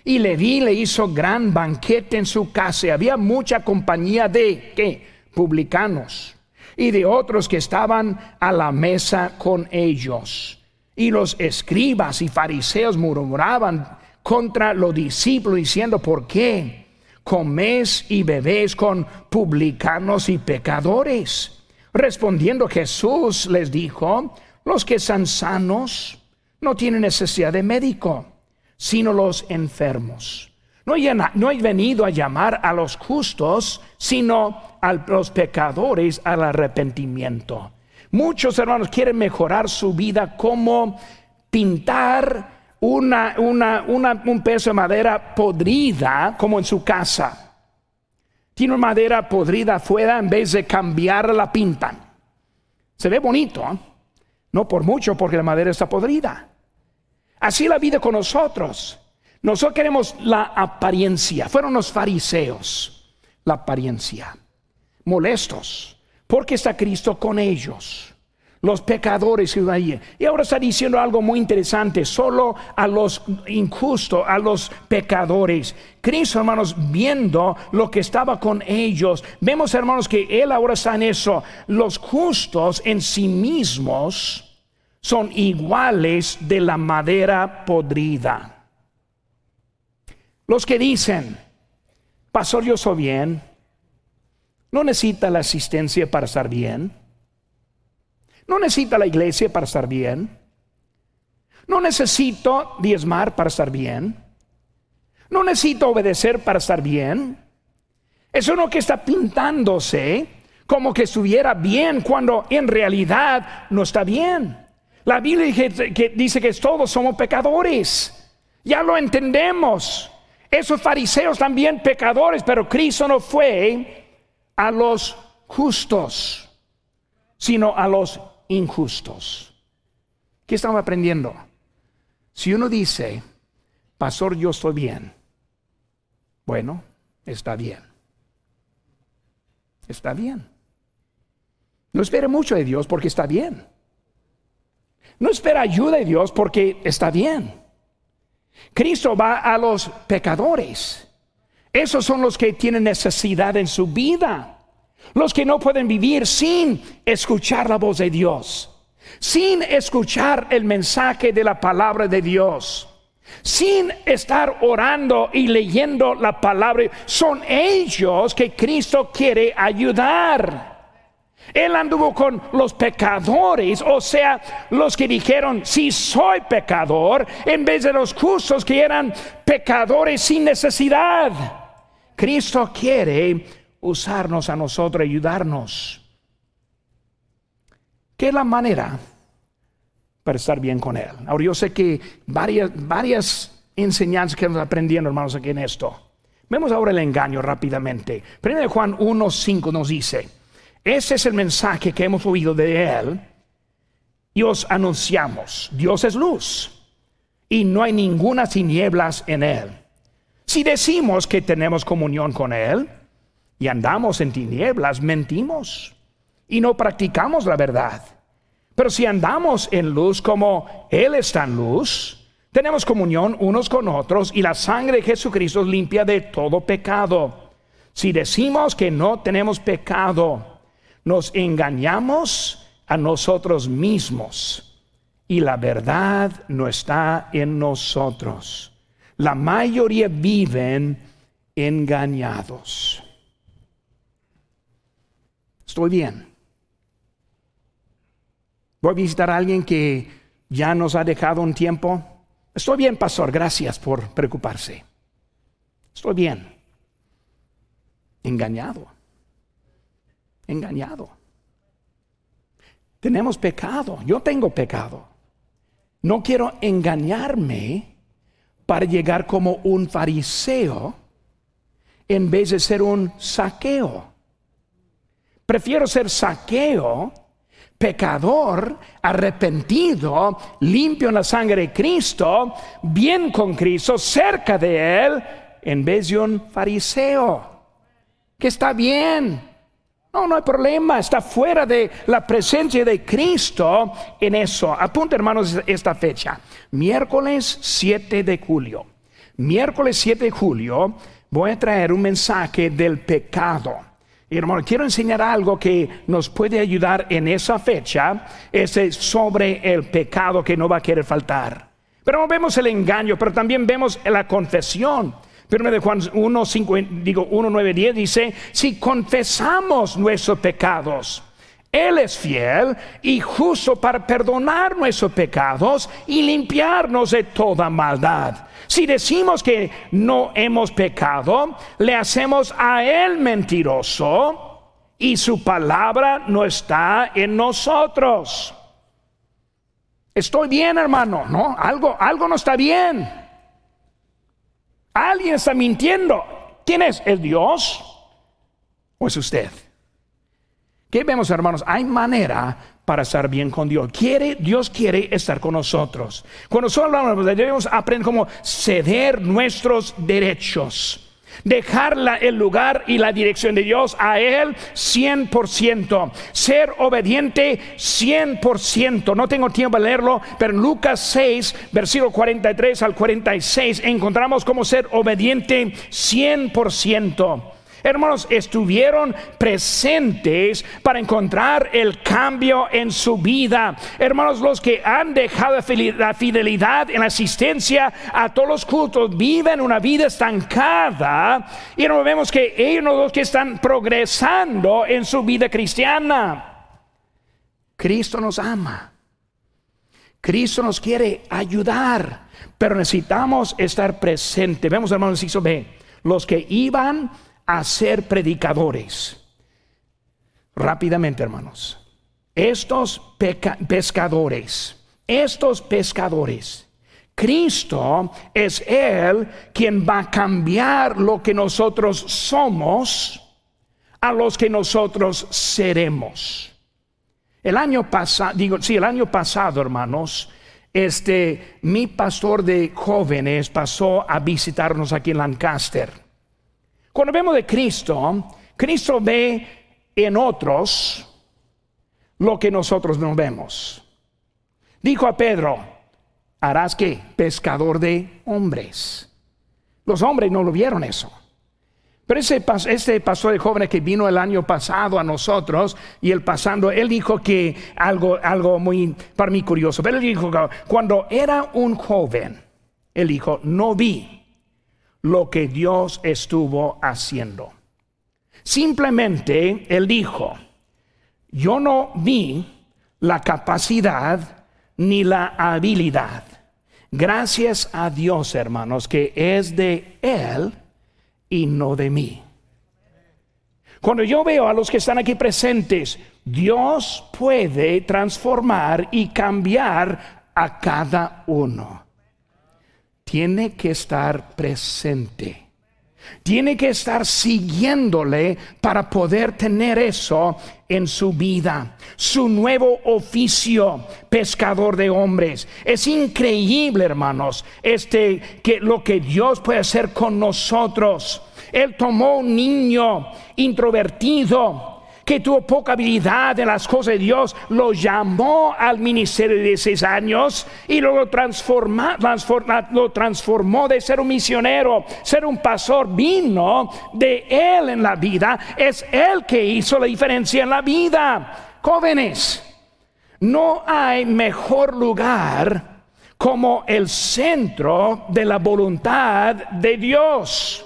Y 0.04 0.20
Leví 0.20 0.62
le 0.62 0.74
hizo 0.74 1.12
gran 1.12 1.54
banquete 1.54 2.18
en 2.18 2.26
su 2.26 2.52
casa. 2.52 2.94
Había 2.94 3.18
mucha 3.18 3.64
compañía 3.64 4.28
de 4.28 4.74
¿qué? 4.76 5.08
publicanos 5.34 6.36
y 6.78 6.92
de 6.92 7.06
otros 7.06 7.48
que 7.48 7.58
estaban 7.58 8.36
a 8.40 8.52
la 8.52 8.72
mesa 8.72 9.34
con 9.38 9.68
ellos. 9.72 10.62
Y 10.96 11.12
los 11.12 11.36
escribas 11.40 12.22
y 12.22 12.28
fariseos 12.28 12.98
murmuraban 12.98 13.98
contra 14.24 14.74
los 14.74 14.94
discípulos 14.94 15.58
diciendo, 15.58 16.00
¿por 16.00 16.26
qué 16.26 16.86
coméis 17.24 18.06
y 18.10 18.24
bebéis 18.24 18.76
con 18.76 19.06
publicanos 19.30 20.30
y 20.30 20.38
pecadores? 20.38 21.64
Respondiendo 21.94 22.68
Jesús 22.68 23.48
les 23.48 23.72
dijo, 23.72 24.36
los 24.66 24.84
que 24.84 24.96
están 24.96 25.26
sanos 25.26 26.20
no 26.60 26.76
tienen 26.76 27.02
necesidad 27.02 27.54
de 27.54 27.64
médico 27.64 28.26
sino 28.78 29.14
los 29.14 29.46
enfermos. 29.50 30.52
No 30.86 30.96
he, 30.96 31.62
venido 31.62 32.06
a 32.06 32.12
llamar 32.12 32.60
a 32.62 32.72
los 32.72 32.96
justos, 32.98 33.82
sino 33.98 34.78
a 34.82 34.94
los 34.94 35.32
pecadores 35.32 36.22
al 36.24 36.44
arrepentimiento. 36.44 37.72
Muchos 38.12 38.60
hermanos 38.60 38.90
quieren 38.90 39.18
mejorar 39.18 39.68
su 39.68 39.94
vida 39.94 40.38
como 40.38 41.00
pintar 41.50 42.76
una, 42.82 43.36
un 43.38 44.42
pedazo 44.44 44.70
de 44.70 44.74
madera 44.76 45.34
podrida 45.34 46.36
como 46.38 46.60
en 46.60 46.66
su 46.66 46.84
casa. 46.84 47.54
Tiene 48.54 48.78
madera 48.78 49.28
podrida 49.28 49.76
afuera 49.76 50.20
en 50.20 50.30
vez 50.30 50.52
de 50.52 50.66
cambiar 50.66 51.34
la 51.34 51.52
pintan. 51.52 51.98
Se 52.96 53.10
ve 53.10 53.18
bonito, 53.18 53.62
¿eh? 53.62 53.95
No 54.56 54.70
por 54.70 54.84
mucho 54.84 55.16
porque 55.18 55.36
la 55.36 55.44
madera 55.44 55.72
está 55.72 55.90
podrida. 55.90 56.48
Así 57.42 57.68
la 57.68 57.78
vida 57.78 58.00
con 58.00 58.14
nosotros. 58.14 58.98
Nosotros 59.42 59.74
queremos 59.74 60.16
la 60.22 60.44
apariencia. 60.44 61.50
Fueron 61.50 61.74
los 61.74 61.92
fariseos, 61.92 63.18
la 63.44 63.56
apariencia. 63.56 64.34
Molestos, 65.04 65.98
porque 66.26 66.56
está 66.56 66.78
Cristo 66.78 67.20
con 67.20 67.38
ellos. 67.38 68.14
Los 68.62 68.80
pecadores 68.80 69.58
y 69.58 70.26
ahora 70.26 70.44
está 70.44 70.58
diciendo 70.58 70.98
algo 71.02 71.22
muy 71.22 71.38
interesante, 71.38 72.06
solo 72.06 72.56
a 72.78 72.88
los 72.88 73.24
injustos, 73.48 74.24
a 74.26 74.40
los 74.40 74.72
pecadores. 74.88 75.76
Cristo, 76.00 76.40
hermanos, 76.40 76.74
viendo 76.78 77.58
lo 77.74 77.92
que 77.92 78.00
estaba 78.00 78.40
con 78.40 78.64
ellos, 78.66 79.22
vemos, 79.42 79.74
hermanos, 79.76 80.08
que 80.08 80.42
Él 80.42 80.54
ahora 80.54 80.76
está 80.76 80.96
en 80.96 81.04
eso. 81.04 81.44
Los 81.68 81.98
justos 81.98 82.82
en 82.86 83.02
sí 83.02 83.28
mismos 83.28 84.45
son 85.06 85.32
iguales 85.36 86.40
de 86.40 86.60
la 86.60 86.78
madera 86.78 87.64
podrida. 87.64 88.66
Los 90.48 90.66
que 90.66 90.80
dicen, 90.80 91.38
pastor, 92.32 92.64
yo 92.64 92.76
soy 92.76 92.96
bien, 92.98 93.40
no 94.72 94.84
necesita 94.84 95.30
la 95.30 95.40
asistencia 95.42 96.10
para 96.10 96.26
estar 96.26 96.50
bien, 96.50 96.92
no 98.48 98.58
necesita 98.58 98.98
la 98.98 99.06
iglesia 99.06 99.54
para 99.54 99.66
estar 99.66 99.88
bien, 99.88 100.40
no 101.68 101.80
necesito 101.82 102.76
diezmar 102.80 103.36
para 103.36 103.50
estar 103.50 103.70
bien, 103.70 104.16
no 105.30 105.44
necesito 105.44 105.90
obedecer 105.90 106.40
para 106.40 106.58
estar 106.58 106.82
bien. 106.82 107.38
Es 108.34 108.48
uno 108.48 108.68
que 108.72 108.80
está 108.80 109.06
pintándose 109.06 110.28
como 110.66 110.92
que 110.96 111.04
estuviera 111.04 111.54
bien 111.54 112.02
cuando 112.02 112.48
en 112.50 112.68
realidad 112.68 113.68
no 113.70 113.84
está 113.84 114.04
bien. 114.04 114.65
La 115.06 115.20
Biblia 115.20 115.46
dice 116.16 116.42
que, 116.42 116.54
todos 116.54 116.90
somos 116.90 117.16
pecadores. 117.16 118.12
Ya 118.64 118.82
lo 118.82 118.98
entendemos. 118.98 120.12
Esos 120.50 120.82
fariseos 120.82 121.38
también 121.38 121.82
pecadores, 121.82 122.44
pero 122.44 122.68
Cristo 122.68 123.08
no 123.08 123.20
fue 123.20 124.04
a 124.56 124.72
los 124.72 125.16
justos, 125.48 126.50
sino 127.38 127.76
a 127.76 127.88
los 127.88 128.20
injustos. 128.48 129.54
¿Qué 130.46 130.56
estamos 130.56 130.80
aprendiendo? 130.80 131.36
Si 132.34 132.54
uno 132.54 132.68
dice, 132.70 133.22
pastor, 133.98 134.36
yo 134.36 134.50
estoy 134.50 134.74
bien, 134.74 135.14
bueno, 136.46 136.84
está 137.26 137.56
bien. 137.56 137.80
Está 139.88 140.14
bien. 140.14 140.48
No 141.94 142.02
espere 142.02 142.28
mucho 142.28 142.56
de 142.56 142.64
Dios 142.64 142.88
porque 142.88 143.08
está 143.08 143.28
bien. 143.28 143.66
No 145.20 145.30
espera 145.30 145.62
ayuda 145.62 145.98
de 145.98 146.06
Dios 146.06 146.32
porque 146.32 146.82
está 146.84 147.10
bien. 147.10 147.62
Cristo 148.74 149.16
va 149.16 149.40
a 149.40 149.58
los 149.58 149.90
pecadores. 150.08 151.08
Esos 151.72 152.06
son 152.06 152.22
los 152.22 152.38
que 152.38 152.54
tienen 152.54 152.84
necesidad 152.84 153.56
en 153.58 153.68
su 153.68 153.88
vida. 153.88 154.60
Los 155.14 155.34
que 155.34 155.46
no 155.46 155.60
pueden 155.60 155.88
vivir 155.88 156.26
sin 156.26 156.82
escuchar 157.06 157.70
la 157.70 157.78
voz 157.78 157.98
de 158.00 158.10
Dios. 158.10 158.72
Sin 159.20 159.62
escuchar 159.62 160.48
el 160.50 160.64
mensaje 160.64 161.32
de 161.32 161.44
la 161.44 161.60
palabra 161.60 162.08
de 162.08 162.22
Dios. 162.22 162.90
Sin 163.42 163.92
estar 164.06 164.60
orando 164.62 165.30
y 165.34 165.48
leyendo 165.48 166.16
la 166.16 166.40
palabra. 166.40 166.86
Son 167.06 167.42
ellos 167.48 168.34
que 168.34 168.54
Cristo 168.54 169.12
quiere 169.14 169.54
ayudar. 169.56 170.75
Él 171.54 171.76
anduvo 171.76 172.14
con 172.14 172.42
los 172.54 172.74
pecadores, 172.74 173.82
o 173.82 174.02
sea, 174.02 174.68
los 174.72 174.98
que 174.98 175.08
dijeron, 175.08 175.66
si 175.66 175.92
soy 175.92 176.42
pecador, 176.42 177.26
en 177.46 177.64
vez 177.64 177.84
de 177.84 177.94
los 177.94 178.14
justos 178.14 178.66
que 178.66 178.82
eran 178.82 179.14
pecadores 179.46 180.22
sin 180.22 180.44
necesidad. 180.44 181.32
Cristo 182.16 182.72
quiere 182.74 183.46
usarnos 183.82 184.50
a 184.50 184.56
nosotros, 184.56 185.04
ayudarnos. 185.04 186.02
¿Qué 188.18 188.30
es 188.30 188.34
la 188.34 188.44
manera 188.44 188.98
para 190.24 190.38
estar 190.38 190.60
bien 190.60 190.80
con 190.80 190.98
Él? 190.98 191.12
Ahora 191.28 191.44
yo 191.44 191.54
sé 191.54 191.74
que 191.74 192.00
varias, 192.26 192.72
varias 192.74 193.64
enseñanzas 193.76 194.38
que 194.38 194.48
nos 194.48 194.58
aprendiendo, 194.58 195.10
hermanos, 195.10 195.36
aquí 195.36 195.50
en 195.50 195.60
esto. 195.60 196.02
Vemos 196.48 196.72
ahora 196.72 196.92
el 196.92 197.00
engaño 197.00 197.42
rápidamente. 197.42 198.24
Primero 198.40 198.70
Juan 198.70 198.98
1.5 198.98 199.72
nos 199.74 199.88
dice, 199.90 200.30
ese 200.86 201.16
es 201.16 201.26
el 201.26 201.34
mensaje 201.34 201.92
que 201.92 202.04
hemos 202.04 202.26
oído 202.28 202.54
de 202.54 202.86
Él 202.86 203.20
y 204.36 204.44
os 204.44 204.68
anunciamos, 204.70 205.70
Dios 205.74 206.04
es 206.04 206.14
luz 206.14 206.72
y 207.50 207.64
no 207.64 207.82
hay 207.82 207.92
ninguna 207.92 208.46
tinieblas 208.46 209.24
en 209.26 209.42
Él. 209.42 209.72
Si 210.46 210.64
decimos 210.64 211.26
que 211.26 211.42
tenemos 211.42 211.84
comunión 211.84 212.32
con 212.32 212.54
Él 212.54 212.88
y 213.58 213.68
andamos 213.68 214.22
en 214.22 214.32
tinieblas, 214.32 215.02
mentimos 215.02 215.96
y 216.48 216.62
no 216.62 216.78
practicamos 216.78 217.46
la 217.46 217.58
verdad. 217.58 218.04
Pero 218.76 218.92
si 218.92 219.08
andamos 219.08 219.68
en 219.72 219.90
luz 219.90 220.22
como 220.22 220.88
Él 220.92 221.16
está 221.16 221.46
en 221.46 221.56
luz, 221.56 222.30
tenemos 222.52 222.86
comunión 222.86 223.36
unos 223.40 223.70
con 223.70 223.88
otros 223.88 224.32
y 224.36 224.44
la 224.44 224.54
sangre 224.54 224.98
de 224.98 225.04
Jesucristo 225.04 225.64
limpia 225.64 226.06
de 226.06 226.22
todo 226.22 226.62
pecado. 226.62 227.50
Si 227.92 228.12
decimos 228.12 228.76
que 228.76 228.92
no 228.92 229.22
tenemos 229.22 229.60
pecado, 229.60 230.55
nos 231.06 231.32
engañamos 231.36 232.68
a 232.88 232.98
nosotros 232.98 233.70
mismos 233.70 234.76
y 235.28 235.40
la 235.40 235.56
verdad 235.56 236.44
no 236.48 236.68
está 236.68 237.30
en 237.32 237.58
nosotros. 237.60 238.72
La 239.18 239.36
mayoría 239.36 240.08
viven 240.08 240.98
engañados. 241.56 243.04
Estoy 245.66 245.90
bien. 245.90 246.28
Voy 248.82 248.92
a 248.92 248.96
visitar 248.96 249.30
a 249.30 249.38
alguien 249.38 249.64
que 249.64 250.10
ya 250.50 250.76
nos 250.76 250.96
ha 250.96 251.04
dejado 251.04 251.42
un 251.42 251.54
tiempo. 251.54 252.04
Estoy 252.54 252.78
bien, 252.78 252.98
pastor, 252.98 253.32
gracias 253.32 253.80
por 253.80 254.10
preocuparse. 254.10 254.84
Estoy 255.94 256.14
bien. 256.14 256.56
Engañado 258.24 258.95
engañado. 260.48 261.10
Tenemos 263.00 263.38
pecado, 263.38 264.00
yo 264.06 264.20
tengo 264.22 264.50
pecado. 264.50 265.08
No 266.02 266.24
quiero 266.24 266.54
engañarme 266.62 267.96
para 268.66 268.86
llegar 268.86 269.26
como 269.26 269.60
un 269.64 269.90
fariseo 269.90 270.96
en 272.08 272.30
vez 272.30 272.52
de 272.52 272.60
ser 272.60 272.82
un 272.82 273.12
saqueo. 273.18 274.14
Prefiero 275.46 275.86
ser 275.86 276.10
saqueo, 276.10 277.14
pecador, 277.78 278.80
arrepentido, 279.02 280.38
limpio 280.62 281.10
en 281.10 281.16
la 281.16 281.24
sangre 281.24 281.62
de 281.62 281.74
Cristo, 281.74 282.54
bien 282.82 283.32
con 283.32 283.54
Cristo, 283.54 283.98
cerca 283.98 284.58
de 284.58 285.06
Él, 285.06 285.24
en 285.62 285.86
vez 285.86 286.08
de 286.08 286.18
un 286.18 286.50
fariseo, 286.50 287.62
que 288.38 288.48
está 288.48 288.74
bien, 288.74 289.55
no, 290.16 290.28
no 290.28 290.36
hay 290.38 290.42
problema, 290.44 290.98
está 290.98 291.20
fuera 291.20 291.66
de 291.66 291.92
la 292.08 292.26
presencia 292.26 292.86
de 292.86 293.04
Cristo 293.04 293.92
en 294.20 294.36
eso. 294.36 294.72
Apunta 294.72 295.18
hermanos 295.18 295.60
esta 295.68 295.94
fecha, 295.94 296.40
miércoles 296.72 297.58
7 297.62 298.24
de 298.24 298.38
julio. 298.38 298.86
Miércoles 299.38 299.98
7 299.98 300.24
de 300.24 300.32
julio 300.32 300.96
voy 301.30 301.52
a 301.52 301.60
traer 301.60 301.92
un 301.92 302.02
mensaje 302.02 302.70
del 302.70 303.00
pecado. 303.00 303.76
Y 304.30 304.38
hermano, 304.38 304.64
quiero 304.66 304.86
enseñar 304.86 305.22
algo 305.22 305.60
que 305.60 306.04
nos 306.08 306.30
puede 306.30 306.60
ayudar 306.60 307.08
en 307.10 307.28
esa 307.28 307.60
fecha, 307.60 308.26
es 308.54 308.72
sobre 308.96 309.60
el 309.62 309.84
pecado 309.84 310.44
que 310.44 310.56
no 310.56 310.70
va 310.70 310.78
a 310.78 310.82
querer 310.82 311.04
faltar. 311.04 311.68
Pero 312.06 312.26
vemos 312.26 312.58
el 312.58 312.68
engaño, 312.68 313.18
pero 313.18 313.34
también 313.34 313.68
vemos 313.68 314.00
la 314.06 314.26
confesión. 314.26 315.14
Primero 315.48 315.72
de 315.72 315.80
Juan 315.80 316.02
1, 316.12 316.46
5, 316.46 316.76
digo 317.04 317.28
1, 317.30 317.50
9, 317.50 317.74
10 317.74 317.96
dice, 317.96 318.34
si 318.52 318.80
confesamos 318.80 319.96
nuestros 319.96 320.40
pecados, 320.40 321.24
Él 321.72 322.00
es 322.00 322.18
fiel 322.18 322.76
y 323.02 323.20
justo 323.20 323.76
para 323.76 324.06
perdonar 324.08 324.76
nuestros 324.76 325.12
pecados 325.12 325.90
y 326.08 326.24
limpiarnos 326.24 327.12
de 327.12 327.26
toda 327.26 327.70
maldad. 327.70 328.48
Si 328.68 328.88
decimos 328.88 329.44
que 329.44 329.70
no 329.92 330.32
hemos 330.34 330.72
pecado, 330.72 331.56
le 331.78 331.96
hacemos 331.96 332.54
a 332.58 332.84
Él 332.84 333.20
mentiroso 333.20 334.74
y 334.98 335.18
su 335.18 335.44
palabra 335.44 336.24
no 336.28 336.44
está 336.44 337.12
en 337.14 337.36
nosotros. 337.36 338.54
Estoy 340.16 340.48
bien, 340.48 340.78
hermano, 340.78 341.26
¿no? 341.30 341.56
Algo, 341.60 341.96
algo 342.00 342.28
no 342.28 342.36
está 342.36 342.56
bien. 342.56 343.25
Alguien 344.96 345.36
está 345.36 345.54
mintiendo. 345.54 346.24
¿Quién 346.66 346.82
es? 346.82 347.04
¿Es 347.06 347.22
Dios 347.22 347.84
o 348.98 349.08
es 349.08 349.18
usted? 349.18 349.50
¿Qué 350.90 351.04
vemos, 351.04 351.30
hermanos? 351.30 351.64
Hay 351.68 351.84
manera 351.84 352.58
para 352.86 353.02
estar 353.02 353.28
bien 353.28 353.50
con 353.52 353.68
Dios. 353.68 353.90
Quiere, 353.92 354.36
Dios 354.36 354.70
quiere 354.70 355.10
estar 355.12 355.42
con 355.42 355.54
nosotros. 355.54 356.24
Cuando 356.48 356.68
nosotros 356.68 356.96
hablamos 356.96 357.26
de 357.26 357.36
debemos 357.36 357.68
aprender 357.70 358.06
cómo 358.06 358.26
ceder 358.42 359.22
nuestros 359.22 359.94
derechos 359.98 361.05
dejar 361.44 361.96
el 362.22 362.36
lugar 362.36 362.84
y 362.88 362.98
la 362.98 363.12
dirección 363.12 363.56
de 363.56 363.64
Dios 363.64 363.96
a 364.00 364.20
Él 364.20 364.56
100%, 364.74 366.12
ser 366.32 366.72
obediente 366.78 367.60
100%. 367.76 369.16
No 369.16 369.28
tengo 369.28 369.50
tiempo 369.50 369.78
de 369.78 369.84
leerlo, 369.84 370.22
pero 370.38 370.54
en 370.54 370.62
Lucas 370.62 371.00
6, 371.00 371.70
versículo 371.72 372.12
43 372.12 372.82
al 372.82 372.96
46, 372.96 373.82
encontramos 373.84 374.46
cómo 374.46 374.66
ser 374.66 374.88
obediente 374.92 375.74
100%. 375.90 377.55
Hermanos, 377.86 378.26
estuvieron 378.32 379.16
presentes 379.38 380.66
para 380.82 380.98
encontrar 380.98 381.70
el 381.72 382.02
cambio 382.02 382.66
en 382.72 382.92
su 382.92 383.20
vida. 383.20 383.76
Hermanos, 384.00 384.40
los 384.42 384.60
que 384.60 384.82
han 384.84 385.14
dejado 385.14 385.58
la 385.96 386.14
fidelidad 386.16 386.90
en 386.90 387.04
asistencia 387.04 387.94
a 388.12 388.34
todos 388.34 388.50
los 388.50 388.66
cultos 388.66 389.16
viven 389.16 389.62
una 389.62 389.78
vida 389.78 390.08
estancada 390.08 391.46
y 391.78 391.88
no 391.88 392.04
vemos 392.04 392.32
que 392.32 392.56
ellos 392.58 392.84
los 392.84 393.12
que 393.12 393.22
están 393.22 393.60
progresando 393.60 394.88
en 394.88 395.06
su 395.06 395.22
vida 395.22 395.48
cristiana. 395.48 396.72
Cristo 397.76 398.20
nos 398.20 398.40
ama. 398.40 398.94
Cristo 400.20 400.64
nos 400.64 400.82
quiere 400.82 401.22
ayudar, 401.30 402.30
pero 402.58 402.74
necesitamos 402.76 403.54
estar 403.60 404.00
presentes. 404.00 404.72
Vemos, 404.72 404.92
hermanos, 404.92 405.22
hizo 405.22 405.40
B. 405.40 405.68
Los 406.02 406.26
que 406.26 406.46
iban 406.50 407.12
a 407.46 407.64
ser 407.64 408.08
predicadores. 408.08 409.22
Rápidamente, 410.56 411.24
hermanos. 411.24 411.80
Estos 412.34 413.02
pescadores, 413.68 414.76
estos 415.08 415.62
pescadores, 415.62 416.68
Cristo 417.16 418.12
es 418.34 418.62
Él 418.68 419.28
quien 419.54 419.88
va 419.88 420.00
a 420.00 420.12
cambiar 420.12 420.98
lo 420.98 421.24
que 421.24 421.34
nosotros 421.34 421.98
somos 421.98 423.22
a 424.02 424.12
los 424.12 424.38
que 424.38 424.50
nosotros 424.50 425.26
seremos. 425.30 426.52
El 427.42 427.58
año 427.58 427.90
pasado, 427.90 428.34
digo, 428.36 428.62
sí, 428.62 428.76
el 428.76 428.84
año 428.84 429.10
pasado, 429.10 429.62
hermanos, 429.62 430.30
este, 430.74 431.58
mi 431.62 431.88
pastor 431.88 432.44
de 432.44 432.72
jóvenes 432.74 433.50
pasó 433.50 434.10
a 434.10 434.20
visitarnos 434.20 434.92
aquí 434.92 435.12
en 435.12 435.20
Lancaster. 435.20 436.05
Cuando 436.96 437.12
vemos 437.12 437.36
de 437.36 437.46
Cristo, 437.46 438.26
Cristo 438.56 439.02
ve 439.02 439.46
en 439.94 440.16
otros 440.16 441.06
lo 442.20 442.40
que 442.40 442.50
nosotros 442.50 442.98
no 442.98 443.14
vemos. 443.14 443.86
Dijo 444.82 445.06
a 445.06 445.18
Pedro, 445.18 445.58
harás 446.40 446.74
que 446.74 446.98
pescador 447.18 447.80
de 447.80 448.22
hombres. 448.24 449.14
Los 449.84 450.02
hombres 450.04 450.32
no 450.32 450.42
lo 450.42 450.54
vieron 450.54 450.86
eso. 450.86 451.12
Pero 452.06 452.22
ese, 452.22 452.42
este 452.68 453.02
pastor 453.02 453.34
de 453.34 453.40
jóvenes 453.40 453.68
que 453.68 453.82
vino 453.82 454.08
el 454.08 454.18
año 454.18 454.44
pasado 454.44 454.98
a 454.98 455.04
nosotros 455.04 455.76
y 456.00 456.12
el 456.12 456.24
pasando, 456.24 456.72
él 456.72 456.88
dijo 456.88 457.18
que 457.18 457.58
algo, 457.76 458.18
algo 458.24 458.58
muy 458.58 458.96
para 459.18 459.32
mí 459.32 459.42
curioso. 459.42 459.84
Pero 459.84 459.98
él 459.98 460.02
dijo 460.02 460.32
cuando 460.66 461.08
era 461.10 461.50
un 461.56 461.76
joven, 461.76 462.42
él 462.94 463.10
dijo, 463.10 463.42
no 463.44 463.76
vi 463.76 464.15
lo 465.06 465.30
que 465.30 465.48
Dios 465.48 466.00
estuvo 466.02 466.80
haciendo. 466.82 467.54
Simplemente 468.44 469.68
Él 469.70 469.88
dijo, 469.88 470.34
yo 471.30 471.60
no 471.60 471.92
vi 471.94 472.44
la 473.02 473.22
capacidad 473.22 474.46
ni 474.78 475.04
la 475.04 475.36
habilidad. 475.38 476.24
Gracias 476.90 477.70
a 477.72 477.92
Dios, 477.92 478.34
hermanos, 478.34 478.88
que 478.88 479.14
es 479.16 479.56
de 479.56 480.00
Él 480.02 480.52
y 481.30 481.46
no 481.46 481.76
de 481.76 481.90
mí. 481.92 482.24
Cuando 483.82 484.04
yo 484.04 484.24
veo 484.24 484.48
a 484.48 484.54
los 484.54 484.72
que 484.72 484.78
están 484.78 484.98
aquí 484.98 485.14
presentes, 485.14 486.00
Dios 486.24 487.08
puede 487.16 487.82
transformar 487.82 488.88
y 488.90 489.10
cambiar 489.10 490.32
a 490.34 490.60
cada 490.60 491.24
uno. 491.28 491.85
Tiene 493.06 493.54
que 493.54 493.72
estar 493.72 494.36
presente. 494.36 495.46
Tiene 496.24 496.58
que 496.58 496.70
estar 496.70 497.06
siguiéndole 497.06 498.38
para 498.60 498.90
poder 498.90 499.38
tener 499.38 499.78
eso 499.78 500.36
en 500.68 500.88
su 500.88 501.14
vida. 501.14 501.78
Su 501.96 502.28
nuevo 502.28 502.80
oficio, 502.86 503.86
pescador 504.10 504.76
de 504.76 504.90
hombres. 504.90 505.48
Es 505.64 505.88
increíble, 505.88 506.84
hermanos, 506.84 507.46
este 507.62 508.20
que 508.44 508.60
lo 508.60 508.84
que 508.84 509.00
Dios 509.00 509.40
puede 509.40 509.60
hacer 509.60 509.94
con 509.94 510.20
nosotros. 510.20 511.22
Él 511.52 511.76
tomó 511.78 512.18
un 512.18 512.36
niño 512.36 513.08
introvertido 513.36 514.75
que 515.06 515.20
tuvo 515.20 515.42
poca 515.42 515.74
habilidad 515.74 516.38
en 516.40 516.48
las 516.48 516.68
cosas 516.68 516.94
de 516.94 516.98
Dios, 516.98 517.36
lo 517.50 517.72
llamó 517.72 518.56
al 518.58 518.80
ministerio 518.80 519.42
de 519.42 519.56
seis 519.56 519.84
años 519.84 520.48
y 520.68 520.82
lo, 520.82 521.08
transformó, 521.08 521.90
lo 522.72 522.92
transformó 522.92 523.68
de 523.68 523.80
ser 523.80 524.00
un 524.00 524.08
misionero, 524.08 524.84
ser 525.04 525.26
un 525.26 525.38
pastor, 525.38 525.96
vino 525.96 526.70
de 526.94 527.28
él 527.30 527.70
en 527.70 527.84
la 527.84 527.96
vida, 527.96 528.40
es 528.58 528.84
él 528.92 529.26
que 529.28 529.44
hizo 529.44 529.78
la 529.78 529.86
diferencia 529.86 530.42
en 530.44 530.50
la 530.50 530.62
vida. 530.62 531.60
Jóvenes, 531.62 532.44
no 533.20 533.64
hay 533.66 534.06
mejor 534.06 534.76
lugar 534.76 535.76
como 536.18 536.64
el 536.66 536.90
centro 536.90 538.06
de 538.10 538.26
la 538.26 538.40
voluntad 538.40 539.36
de 539.36 539.78
Dios. 539.78 540.66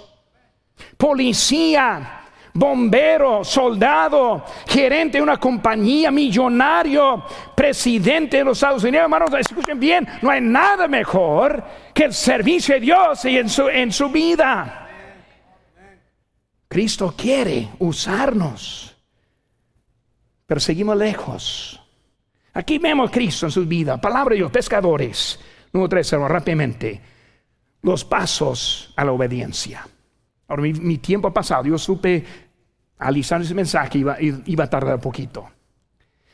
Policía, 0.97 2.18
bombero, 2.59 3.43
soldado, 3.43 4.43
gerente 4.67 5.17
de 5.17 5.23
una 5.23 5.37
compañía, 5.37 6.11
millonario, 6.11 7.23
presidente 7.55 8.37
de 8.37 8.43
los 8.43 8.57
Estados 8.57 8.83
Unidos. 8.83 9.03
Hermanos, 9.03 9.29
escuchen 9.39 9.79
bien, 9.79 10.07
no 10.21 10.29
hay 10.29 10.41
nada 10.41 10.87
mejor 10.87 11.63
que 11.93 12.03
el 12.05 12.13
servicio 12.13 12.75
de 12.75 12.81
Dios 12.81 13.23
y 13.25 13.37
en 13.37 13.49
su, 13.49 13.69
en 13.69 13.91
su 13.91 14.09
vida. 14.09 14.87
Cristo 16.67 17.15
quiere 17.17 17.69
usarnos, 17.79 18.95
pero 20.45 20.59
seguimos 20.59 20.97
lejos. 20.97 21.81
Aquí 22.53 22.77
vemos 22.77 23.09
a 23.09 23.11
Cristo 23.11 23.45
en 23.45 23.51
su 23.51 23.65
vida. 23.65 23.99
Palabra 23.99 24.33
de 24.33 24.37
Dios, 24.37 24.51
pescadores. 24.51 25.39
Número 25.71 25.89
tres, 25.89 26.11
rápidamente. 26.11 27.01
Los 27.81 28.03
pasos 28.03 28.93
a 28.97 29.05
la 29.05 29.13
obediencia. 29.13 29.87
Ahora, 30.49 30.63
mi, 30.63 30.97
tiempo 30.97 31.27
ha 31.27 31.33
pasado, 31.33 31.65
yo 31.65 31.77
supe 31.77 32.25
alisar 32.99 33.41
ese 33.41 33.55
mensaje, 33.55 33.97
iba, 33.97 34.17
iba 34.19 34.63
a 34.65 34.69
tardar 34.69 34.99
poquito. 34.99 35.49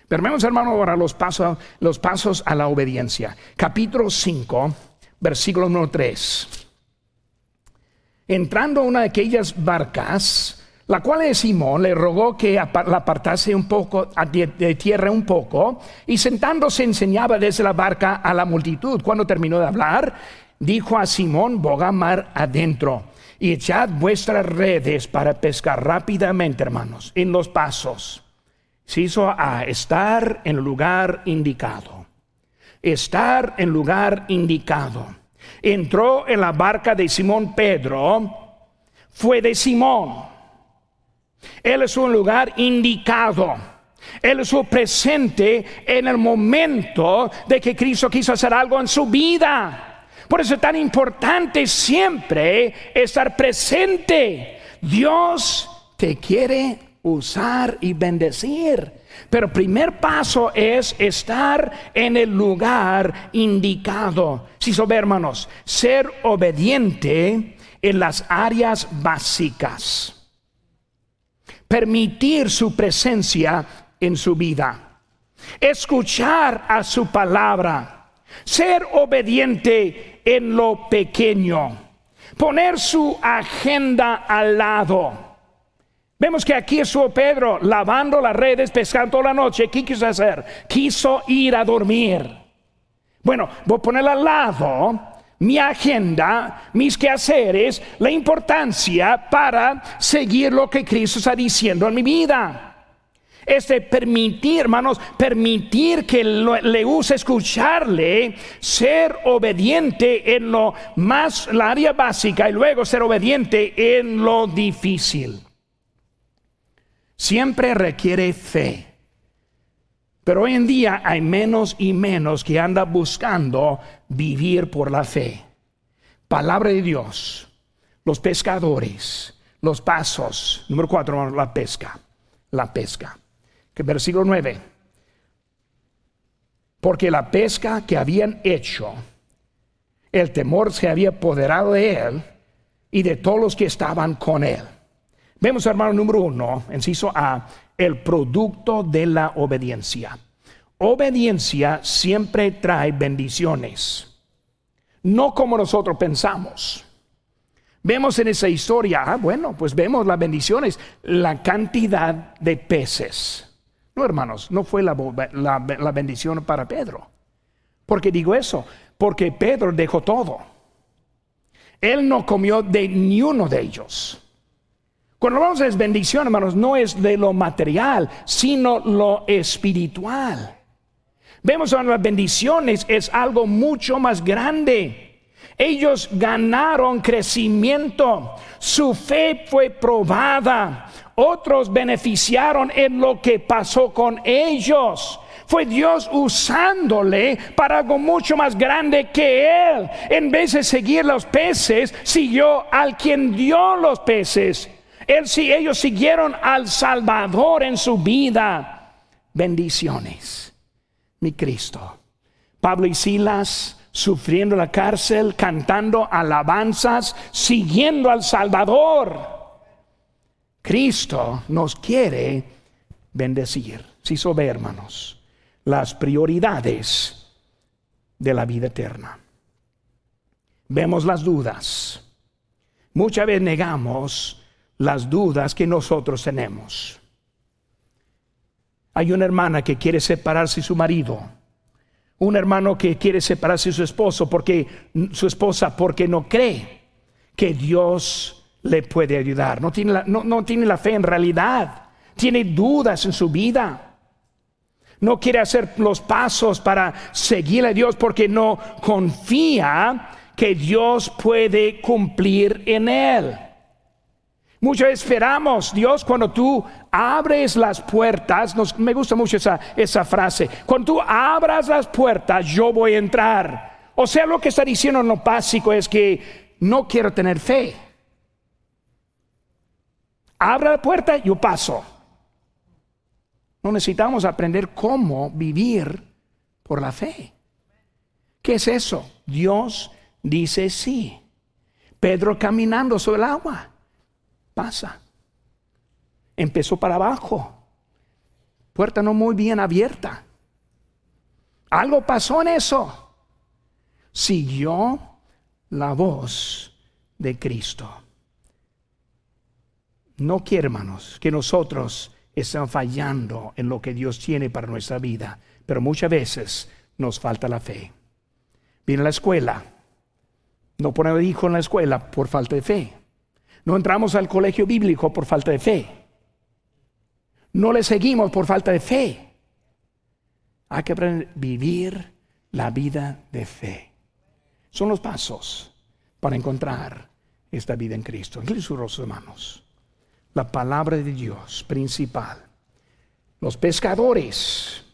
Pero 0.07 0.21
vemos, 0.21 0.43
hermano, 0.43 0.71
ahora 0.71 0.95
los 0.95 1.13
pasos, 1.13 1.57
los 1.79 1.99
pasos 1.99 2.43
a 2.45 2.53
la 2.55 2.67
obediencia. 2.67 3.35
Capítulo 3.55 4.09
5, 4.09 4.75
versículo 5.19 5.69
número 5.69 5.89
3. 5.89 6.67
Entrando 8.27 8.81
a 8.81 8.83
una 8.83 9.01
de 9.01 9.07
aquellas 9.07 9.63
barcas, 9.63 10.63
la 10.87 11.01
cual 11.01 11.23
es 11.23 11.39
Simón 11.39 11.81
le 11.81 11.95
rogó 11.95 12.37
que 12.37 12.53
la 12.53 12.97
apartase 12.97 13.55
un 13.55 13.67
poco 13.67 14.09
de 14.31 14.75
tierra 14.75 15.09
un 15.09 15.25
poco, 15.25 15.79
y 16.05 16.17
sentándose 16.17 16.83
enseñaba 16.83 17.39
desde 17.39 17.63
la 17.63 17.73
barca 17.73 18.15
a 18.15 18.33
la 18.33 18.45
multitud. 18.45 19.01
Cuando 19.01 19.25
terminó 19.25 19.59
de 19.59 19.65
hablar, 19.65 20.13
dijo 20.59 20.97
a 20.97 21.05
Simón, 21.05 21.61
boga 21.61 21.91
mar 21.91 22.31
adentro 22.33 23.14
y 23.39 23.51
echad 23.51 23.89
vuestras 23.89 24.45
redes 24.45 25.07
para 25.07 25.33
pescar 25.33 25.83
rápidamente, 25.83 26.63
hermanos, 26.63 27.11
en 27.15 27.31
los 27.31 27.49
pasos. 27.49 28.23
Se 28.85 29.01
hizo 29.01 29.33
a 29.35 29.63
estar 29.63 30.41
en 30.43 30.57
lugar 30.57 31.21
indicado. 31.25 32.05
Estar 32.81 33.55
en 33.57 33.69
lugar 33.69 34.25
indicado. 34.27 35.07
Entró 35.61 36.27
en 36.27 36.41
la 36.41 36.51
barca 36.51 36.93
de 36.93 37.09
Simón 37.09 37.55
Pedro, 37.55 38.31
fue 39.11 39.41
de 39.41 39.55
Simón. 39.55 40.25
Él 41.63 41.81
es 41.81 41.97
un 41.97 42.11
lugar 42.11 42.53
indicado. 42.57 43.55
Él 44.21 44.39
estuvo 44.39 44.63
presente 44.63 45.65
en 45.85 46.07
el 46.07 46.17
momento 46.17 47.31
de 47.47 47.59
que 47.59 47.75
Cristo 47.75 48.09
quiso 48.09 48.33
hacer 48.33 48.53
algo 48.53 48.79
en 48.79 48.87
su 48.87 49.05
vida. 49.07 49.94
Por 50.27 50.41
eso 50.41 50.55
es 50.55 50.61
tan 50.61 50.75
importante 50.75 51.67
siempre 51.67 52.73
estar 52.93 53.35
presente. 53.35 54.59
Dios 54.81 55.69
te 55.97 56.17
quiere 56.17 56.79
usar 57.03 57.77
y 57.81 57.93
bendecir. 57.93 58.91
Pero 59.29 59.51
primer 59.51 59.99
paso 59.99 60.51
es 60.53 60.95
estar 60.97 61.91
en 61.93 62.17
el 62.17 62.29
lugar 62.31 63.29
indicado. 63.31 64.47
Si 64.59 64.73
son 64.73 64.91
hermanos, 64.91 65.47
ser 65.63 66.11
obediente 66.23 67.57
en 67.81 67.99
las 67.99 68.25
áreas 68.27 68.87
básicas. 68.91 70.29
Permitir 71.67 72.49
su 72.49 72.75
presencia 72.75 73.65
en 73.99 74.17
su 74.17 74.35
vida. 74.35 74.99
Escuchar 75.59 76.65
a 76.67 76.83
su 76.83 77.07
palabra. 77.07 77.94
Ser 78.43 78.85
obediente 78.93 80.21
en 80.25 80.55
lo 80.55 80.89
pequeño, 80.89 81.77
poner 82.37 82.79
su 82.79 83.17
agenda 83.21 84.25
al 84.27 84.57
lado. 84.57 85.13
Vemos 86.17 86.45
que 86.45 86.53
aquí 86.53 86.79
estuvo 86.79 87.09
Pedro 87.09 87.59
lavando 87.61 88.21
las 88.21 88.35
redes, 88.35 88.71
pescando 88.71 89.11
toda 89.11 89.25
la 89.25 89.33
noche. 89.33 89.67
¿Qué 89.67 89.83
quiso 89.83 90.07
hacer? 90.07 90.43
Quiso 90.67 91.23
ir 91.27 91.55
a 91.55 91.65
dormir. 91.65 92.29
Bueno, 93.21 93.49
voy 93.65 93.77
a 93.77 93.81
poner 93.81 94.07
al 94.07 94.23
lado 94.23 94.99
mi 95.39 95.57
agenda, 95.57 96.69
mis 96.73 96.97
quehaceres, 96.97 97.81
la 97.99 98.09
importancia 98.09 99.27
para 99.29 99.81
seguir 99.99 100.53
lo 100.53 100.69
que 100.69 100.85
Cristo 100.85 101.19
está 101.19 101.35
diciendo 101.35 101.87
en 101.87 101.95
mi 101.95 102.03
vida. 102.03 102.74
Este 103.45 103.79
permitir, 103.81 104.61
hermanos, 104.61 104.99
permitir 105.17 106.05
que 106.05 106.23
le 106.23 106.83
use 106.83 107.15
escucharle, 107.15 108.35
ser 108.59 109.15
obediente 109.25 110.35
en 110.35 110.51
lo 110.51 110.73
más, 110.95 111.53
la 111.53 111.71
área 111.71 111.93
básica 111.93 112.49
y 112.49 112.53
luego 112.53 112.83
ser 112.85 113.03
obediente 113.03 113.99
en 113.99 114.23
lo 114.23 114.47
difícil. 114.47 115.41
Siempre 117.15 117.75
requiere 117.75 118.33
fe. 118.33 118.87
Pero 120.23 120.41
hoy 120.41 120.55
en 120.55 120.65
día 120.65 121.03
hay 121.05 121.21
menos 121.21 121.75
y 121.77 121.93
menos 121.93 122.43
que 122.43 122.59
anda 122.59 122.83
buscando 122.83 123.79
vivir 124.07 124.71
por 124.71 124.89
la 124.89 125.03
fe. 125.03 125.45
Palabra 126.27 126.71
de 126.71 126.81
Dios, 126.81 127.47
los 128.03 128.19
pescadores, 128.19 129.39
los 129.61 129.81
pasos. 129.81 130.65
Número 130.67 130.87
cuatro, 130.87 131.29
la 131.29 131.53
pesca. 131.53 131.99
La 132.49 132.73
pesca 132.73 133.19
versículo 133.83 134.25
9. 134.25 134.57
Porque 136.79 137.09
la 137.09 137.31
pesca 137.31 137.85
que 137.85 137.97
habían 137.97 138.41
hecho, 138.43 138.93
el 140.11 140.31
temor 140.31 140.71
se 140.71 140.87
había 140.87 141.09
apoderado 141.09 141.73
de 141.73 141.93
él 141.93 142.23
y 142.91 143.03
de 143.03 143.17
todos 143.17 143.39
los 143.39 143.55
que 143.55 143.65
estaban 143.65 144.15
con 144.15 144.43
él. 144.43 144.61
Vemos, 145.39 145.65
hermano, 145.65 145.93
número 145.93 146.21
uno, 146.21 146.63
inciso 146.73 147.11
A, 147.13 147.47
el 147.77 148.01
producto 148.01 148.83
de 148.83 149.05
la 149.05 149.33
obediencia. 149.35 150.17
Obediencia 150.77 151.79
siempre 151.83 152.51
trae 152.51 152.91
bendiciones, 152.91 154.21
no 155.03 155.33
como 155.33 155.57
nosotros 155.57 155.97
pensamos. 155.97 156.85
Vemos 157.83 158.17
en 158.17 158.29
esa 158.29 158.49
historia, 158.49 159.03
ah, 159.05 159.15
bueno, 159.17 159.55
pues 159.55 159.75
vemos 159.75 160.07
las 160.07 160.17
bendiciones, 160.17 160.79
la 161.03 161.43
cantidad 161.43 162.33
de 162.39 162.57
peces. 162.57 163.54
No, 163.95 164.03
hermanos, 164.03 164.51
no 164.51 164.65
fue 164.65 164.83
la, 164.83 164.93
bendición 165.93 166.43
para 166.43 166.67
Pedro. 166.67 167.07
¿Por 167.85 168.01
qué 168.01 168.11
digo 168.11 168.35
eso? 168.35 168.65
Porque 168.97 169.31
Pedro 169.31 169.71
dejó 169.71 170.01
todo. 170.01 170.39
Él 171.79 172.07
no 172.07 172.25
comió 172.25 172.61
de 172.61 172.89
ni 172.89 173.21
uno 173.21 173.47
de 173.47 173.61
ellos. 173.61 174.21
Cuando 175.17 175.37
hablamos 175.37 175.59
de 175.59 175.69
bendición, 175.69 176.27
hermanos, 176.27 176.55
no 176.55 176.75
es 176.75 177.01
de 177.01 177.15
lo 177.15 177.31
material, 177.31 178.09
sino 178.25 178.79
lo 178.79 179.23
espiritual. 179.27 180.57
Vemos 181.41 181.73
que 181.73 181.83
las 181.83 182.01
bendiciones 182.01 182.85
es 182.89 183.09
algo 183.13 183.47
mucho 183.47 183.97
más 183.97 184.21
grande. 184.21 185.21
Ellos 185.57 186.09
ganaron 186.11 186.99
crecimiento, 186.99 188.35
su 188.59 188.93
fe 188.93 189.45
fue 189.47 189.69
probada, 189.69 190.91
otros 191.15 191.71
beneficiaron 191.71 192.71
en 192.75 192.99
lo 192.99 193.21
que 193.21 193.39
pasó 193.39 193.93
con 193.93 194.21
ellos. 194.23 195.19
Fue 195.47 195.65
Dios 195.65 196.09
usándole 196.11 197.37
para 197.55 197.79
algo 197.79 197.97
mucho 197.97 198.35
más 198.35 198.57
grande 198.57 199.09
que 199.11 199.47
él. 199.71 199.89
En 200.09 200.31
vez 200.31 200.53
de 200.53 200.63
seguir 200.63 201.05
los 201.05 201.25
peces, 201.25 201.93
siguió 202.03 202.65
al 202.73 202.97
quien 202.97 203.35
dio 203.35 203.75
los 203.75 203.99
peces. 203.99 204.69
Él, 205.07 205.25
ellos 205.37 205.77
siguieron 205.77 206.35
al 206.41 206.67
Salvador 206.67 207.63
en 207.63 207.77
su 207.77 207.97
vida. 207.97 208.93
Bendiciones, 209.33 210.53
mi 211.19 211.33
Cristo. 211.33 211.99
Pablo 212.59 212.87
y 212.87 212.95
Silas 212.95 213.79
sufriendo 213.91 214.55
la 214.55 214.71
cárcel, 214.71 215.35
cantando 215.35 216.09
alabanzas, 216.11 217.15
siguiendo 217.31 218.09
al 218.09 218.23
Salvador. 218.23 219.34
Cristo 220.65 221.43
nos 221.49 221.75
quiere 221.75 222.43
bendecir. 223.13 223.85
Si 224.01 224.15
ve, 224.33 224.47
hermanos, 224.47 225.21
las 225.63 225.93
prioridades 225.93 227.27
de 228.17 228.33
la 228.33 228.45
vida 228.45 228.65
eterna. 228.65 229.19
Vemos 230.67 231.05
las 231.05 231.23
dudas. 231.23 232.03
Muchas 232.95 233.27
veces 233.27 233.43
negamos 233.43 234.41
las 234.79 235.07
dudas 235.07 235.53
que 235.53 235.67
nosotros 235.67 236.23
tenemos. 236.23 236.99
Hay 238.95 239.11
una 239.11 239.25
hermana 239.25 239.61
que 239.61 239.75
quiere 239.75 239.99
separarse 239.99 240.61
de 240.61 240.65
su 240.67 240.75
marido. 240.75 241.21
Un 242.17 242.35
hermano 242.35 242.75
que 242.75 242.97
quiere 242.97 243.21
separarse 243.21 243.69
de 243.69 243.73
su 243.73 243.83
esposo 243.83 244.27
porque 244.27 244.89
su 245.11 245.27
esposa 245.27 245.77
porque 245.77 246.07
no 246.07 246.27
cree 246.27 246.81
que 247.35 247.53
Dios 247.53 248.34
le 248.65 248.81
puede 248.81 249.17
ayudar. 249.17 249.61
No 249.61 249.71
tiene, 249.71 249.93
la, 249.93 250.03
no, 250.05 250.43
tiene 250.43 250.65
la 250.65 250.77
fe 250.77 250.93
en 250.95 251.03
realidad. 251.03 251.83
Tiene 252.15 252.43
dudas 252.43 253.05
en 253.05 253.13
su 253.13 253.29
vida. 253.29 253.95
No 254.99 255.19
quiere 255.19 255.39
hacer 255.39 255.73
los 255.77 256.01
pasos 256.01 256.59
para 256.59 256.93
seguir 257.11 257.65
a 257.65 257.73
Dios 257.73 257.95
porque 257.95 258.27
no 258.27 258.57
confía 258.81 260.09
que 260.35 260.55
Dios 260.55 261.11
puede 261.11 261.79
cumplir 261.79 262.63
en 262.65 262.89
él. 262.89 263.37
Mucho 264.61 264.87
esperamos, 264.87 265.71
Dios, 265.71 266.03
cuando 266.03 266.31
tú 266.31 266.63
abres 266.89 267.55
las 267.55 267.79
puertas, 267.81 268.55
me 268.79 268.93
gusta 268.93 269.15
mucho 269.15 269.37
esa, 269.37 269.59
esa 269.75 270.03
frase, 270.03 270.49
cuando 270.65 270.93
tú 270.93 271.01
abras 271.01 271.67
las 271.67 271.85
puertas, 271.85 272.47
yo 272.47 272.73
voy 272.73 272.95
a 272.95 272.97
entrar. 272.97 273.91
O 273.93 274.07
sea, 274.07 274.25
lo 274.25 274.39
que 274.39 274.49
está 274.49 274.65
diciendo 274.65 275.01
en 275.01 275.07
lo 275.07 275.17
básico 275.17 275.71
es 275.71 275.87
que 275.87 276.55
no 276.61 276.87
quiero 276.87 277.13
tener 277.13 277.39
fe. 277.39 277.84
Abra 280.47 280.69
la 280.69 280.81
puerta, 280.81 281.17
yo 281.17 281.35
paso. 281.35 281.83
No 283.63 283.71
necesitamos 283.71 284.25
aprender 284.25 284.75
cómo 284.75 285.31
vivir 285.31 286.03
por 286.61 286.79
la 286.79 286.91
fe. 286.91 287.33
¿Qué 288.43 288.53
es 288.53 288.67
eso? 288.67 289.09
Dios 289.25 289.89
dice 290.21 290.69
sí. 290.69 291.19
Pedro 291.99 292.37
caminando 292.37 292.99
sobre 292.99 293.17
el 293.17 293.23
agua. 293.23 293.71
Pasa. 294.53 295.01
Empezó 296.37 296.77
para 296.77 296.93
abajo. 296.93 297.51
Puerta 298.71 299.01
no 299.01 299.15
muy 299.15 299.33
bien 299.33 299.59
abierta. 299.59 300.25
Algo 301.71 302.05
pasó 302.05 302.43
en 302.43 302.49
eso. 302.49 303.15
Siguió 304.11 304.99
la 305.71 305.93
voz 305.93 306.71
de 307.17 307.39
Cristo. 307.39 308.04
No 310.17 310.43
quiere, 310.43 310.67
hermanos, 310.67 311.17
que 311.19 311.31
nosotros 311.31 312.15
estemos 312.33 312.71
fallando 312.71 313.53
en 313.55 313.69
lo 313.69 313.81
que 313.81 313.93
Dios 313.93 314.19
tiene 314.19 314.49
para 314.49 314.67
nuestra 314.67 314.99
vida, 314.99 315.39
pero 315.65 315.81
muchas 315.81 316.09
veces 316.09 316.69
nos 316.97 317.19
falta 317.19 317.47
la 317.47 317.59
fe. 317.59 317.91
Viene 318.85 319.03
la 319.03 319.09
escuela, 319.09 319.63
no 320.77 320.93
ponemos 320.93 321.21
hijo 321.21 321.47
en 321.47 321.53
la 321.53 321.59
escuela 321.59 322.11
por 322.11 322.27
falta 322.27 322.55
de 322.55 322.61
fe. 322.61 322.93
No 323.65 323.75
entramos 323.75 324.15
al 324.15 324.27
colegio 324.27 324.65
bíblico 324.65 325.11
por 325.11 325.25
falta 325.25 325.51
de 325.51 325.59
fe. 325.59 325.87
No 327.53 327.73
le 327.73 327.83
seguimos 327.83 328.31
por 328.31 328.45
falta 328.45 328.71
de 328.71 328.79
fe. 328.79 329.33
Hay 330.69 330.83
que 330.83 330.93
aprender 330.93 331.29
a 331.29 331.31
vivir 331.35 332.13
la 332.51 332.69
vida 332.69 333.23
de 333.31 333.45
fe. 333.45 333.91
Son 334.69 334.89
los 334.89 334.99
pasos 334.99 335.73
para 336.19 336.35
encontrar 336.35 337.09
esta 337.51 337.75
vida 337.75 337.95
en 337.95 338.03
Cristo. 338.03 338.41
En 338.41 338.61
sus 338.61 338.99
hermanos 338.99 339.64
la 340.35 340.51
palabra 340.51 340.97
de 340.97 341.11
Dios 341.13 341.63
principal. 341.63 342.45
Los 343.39 343.57
pescadores 343.57 344.84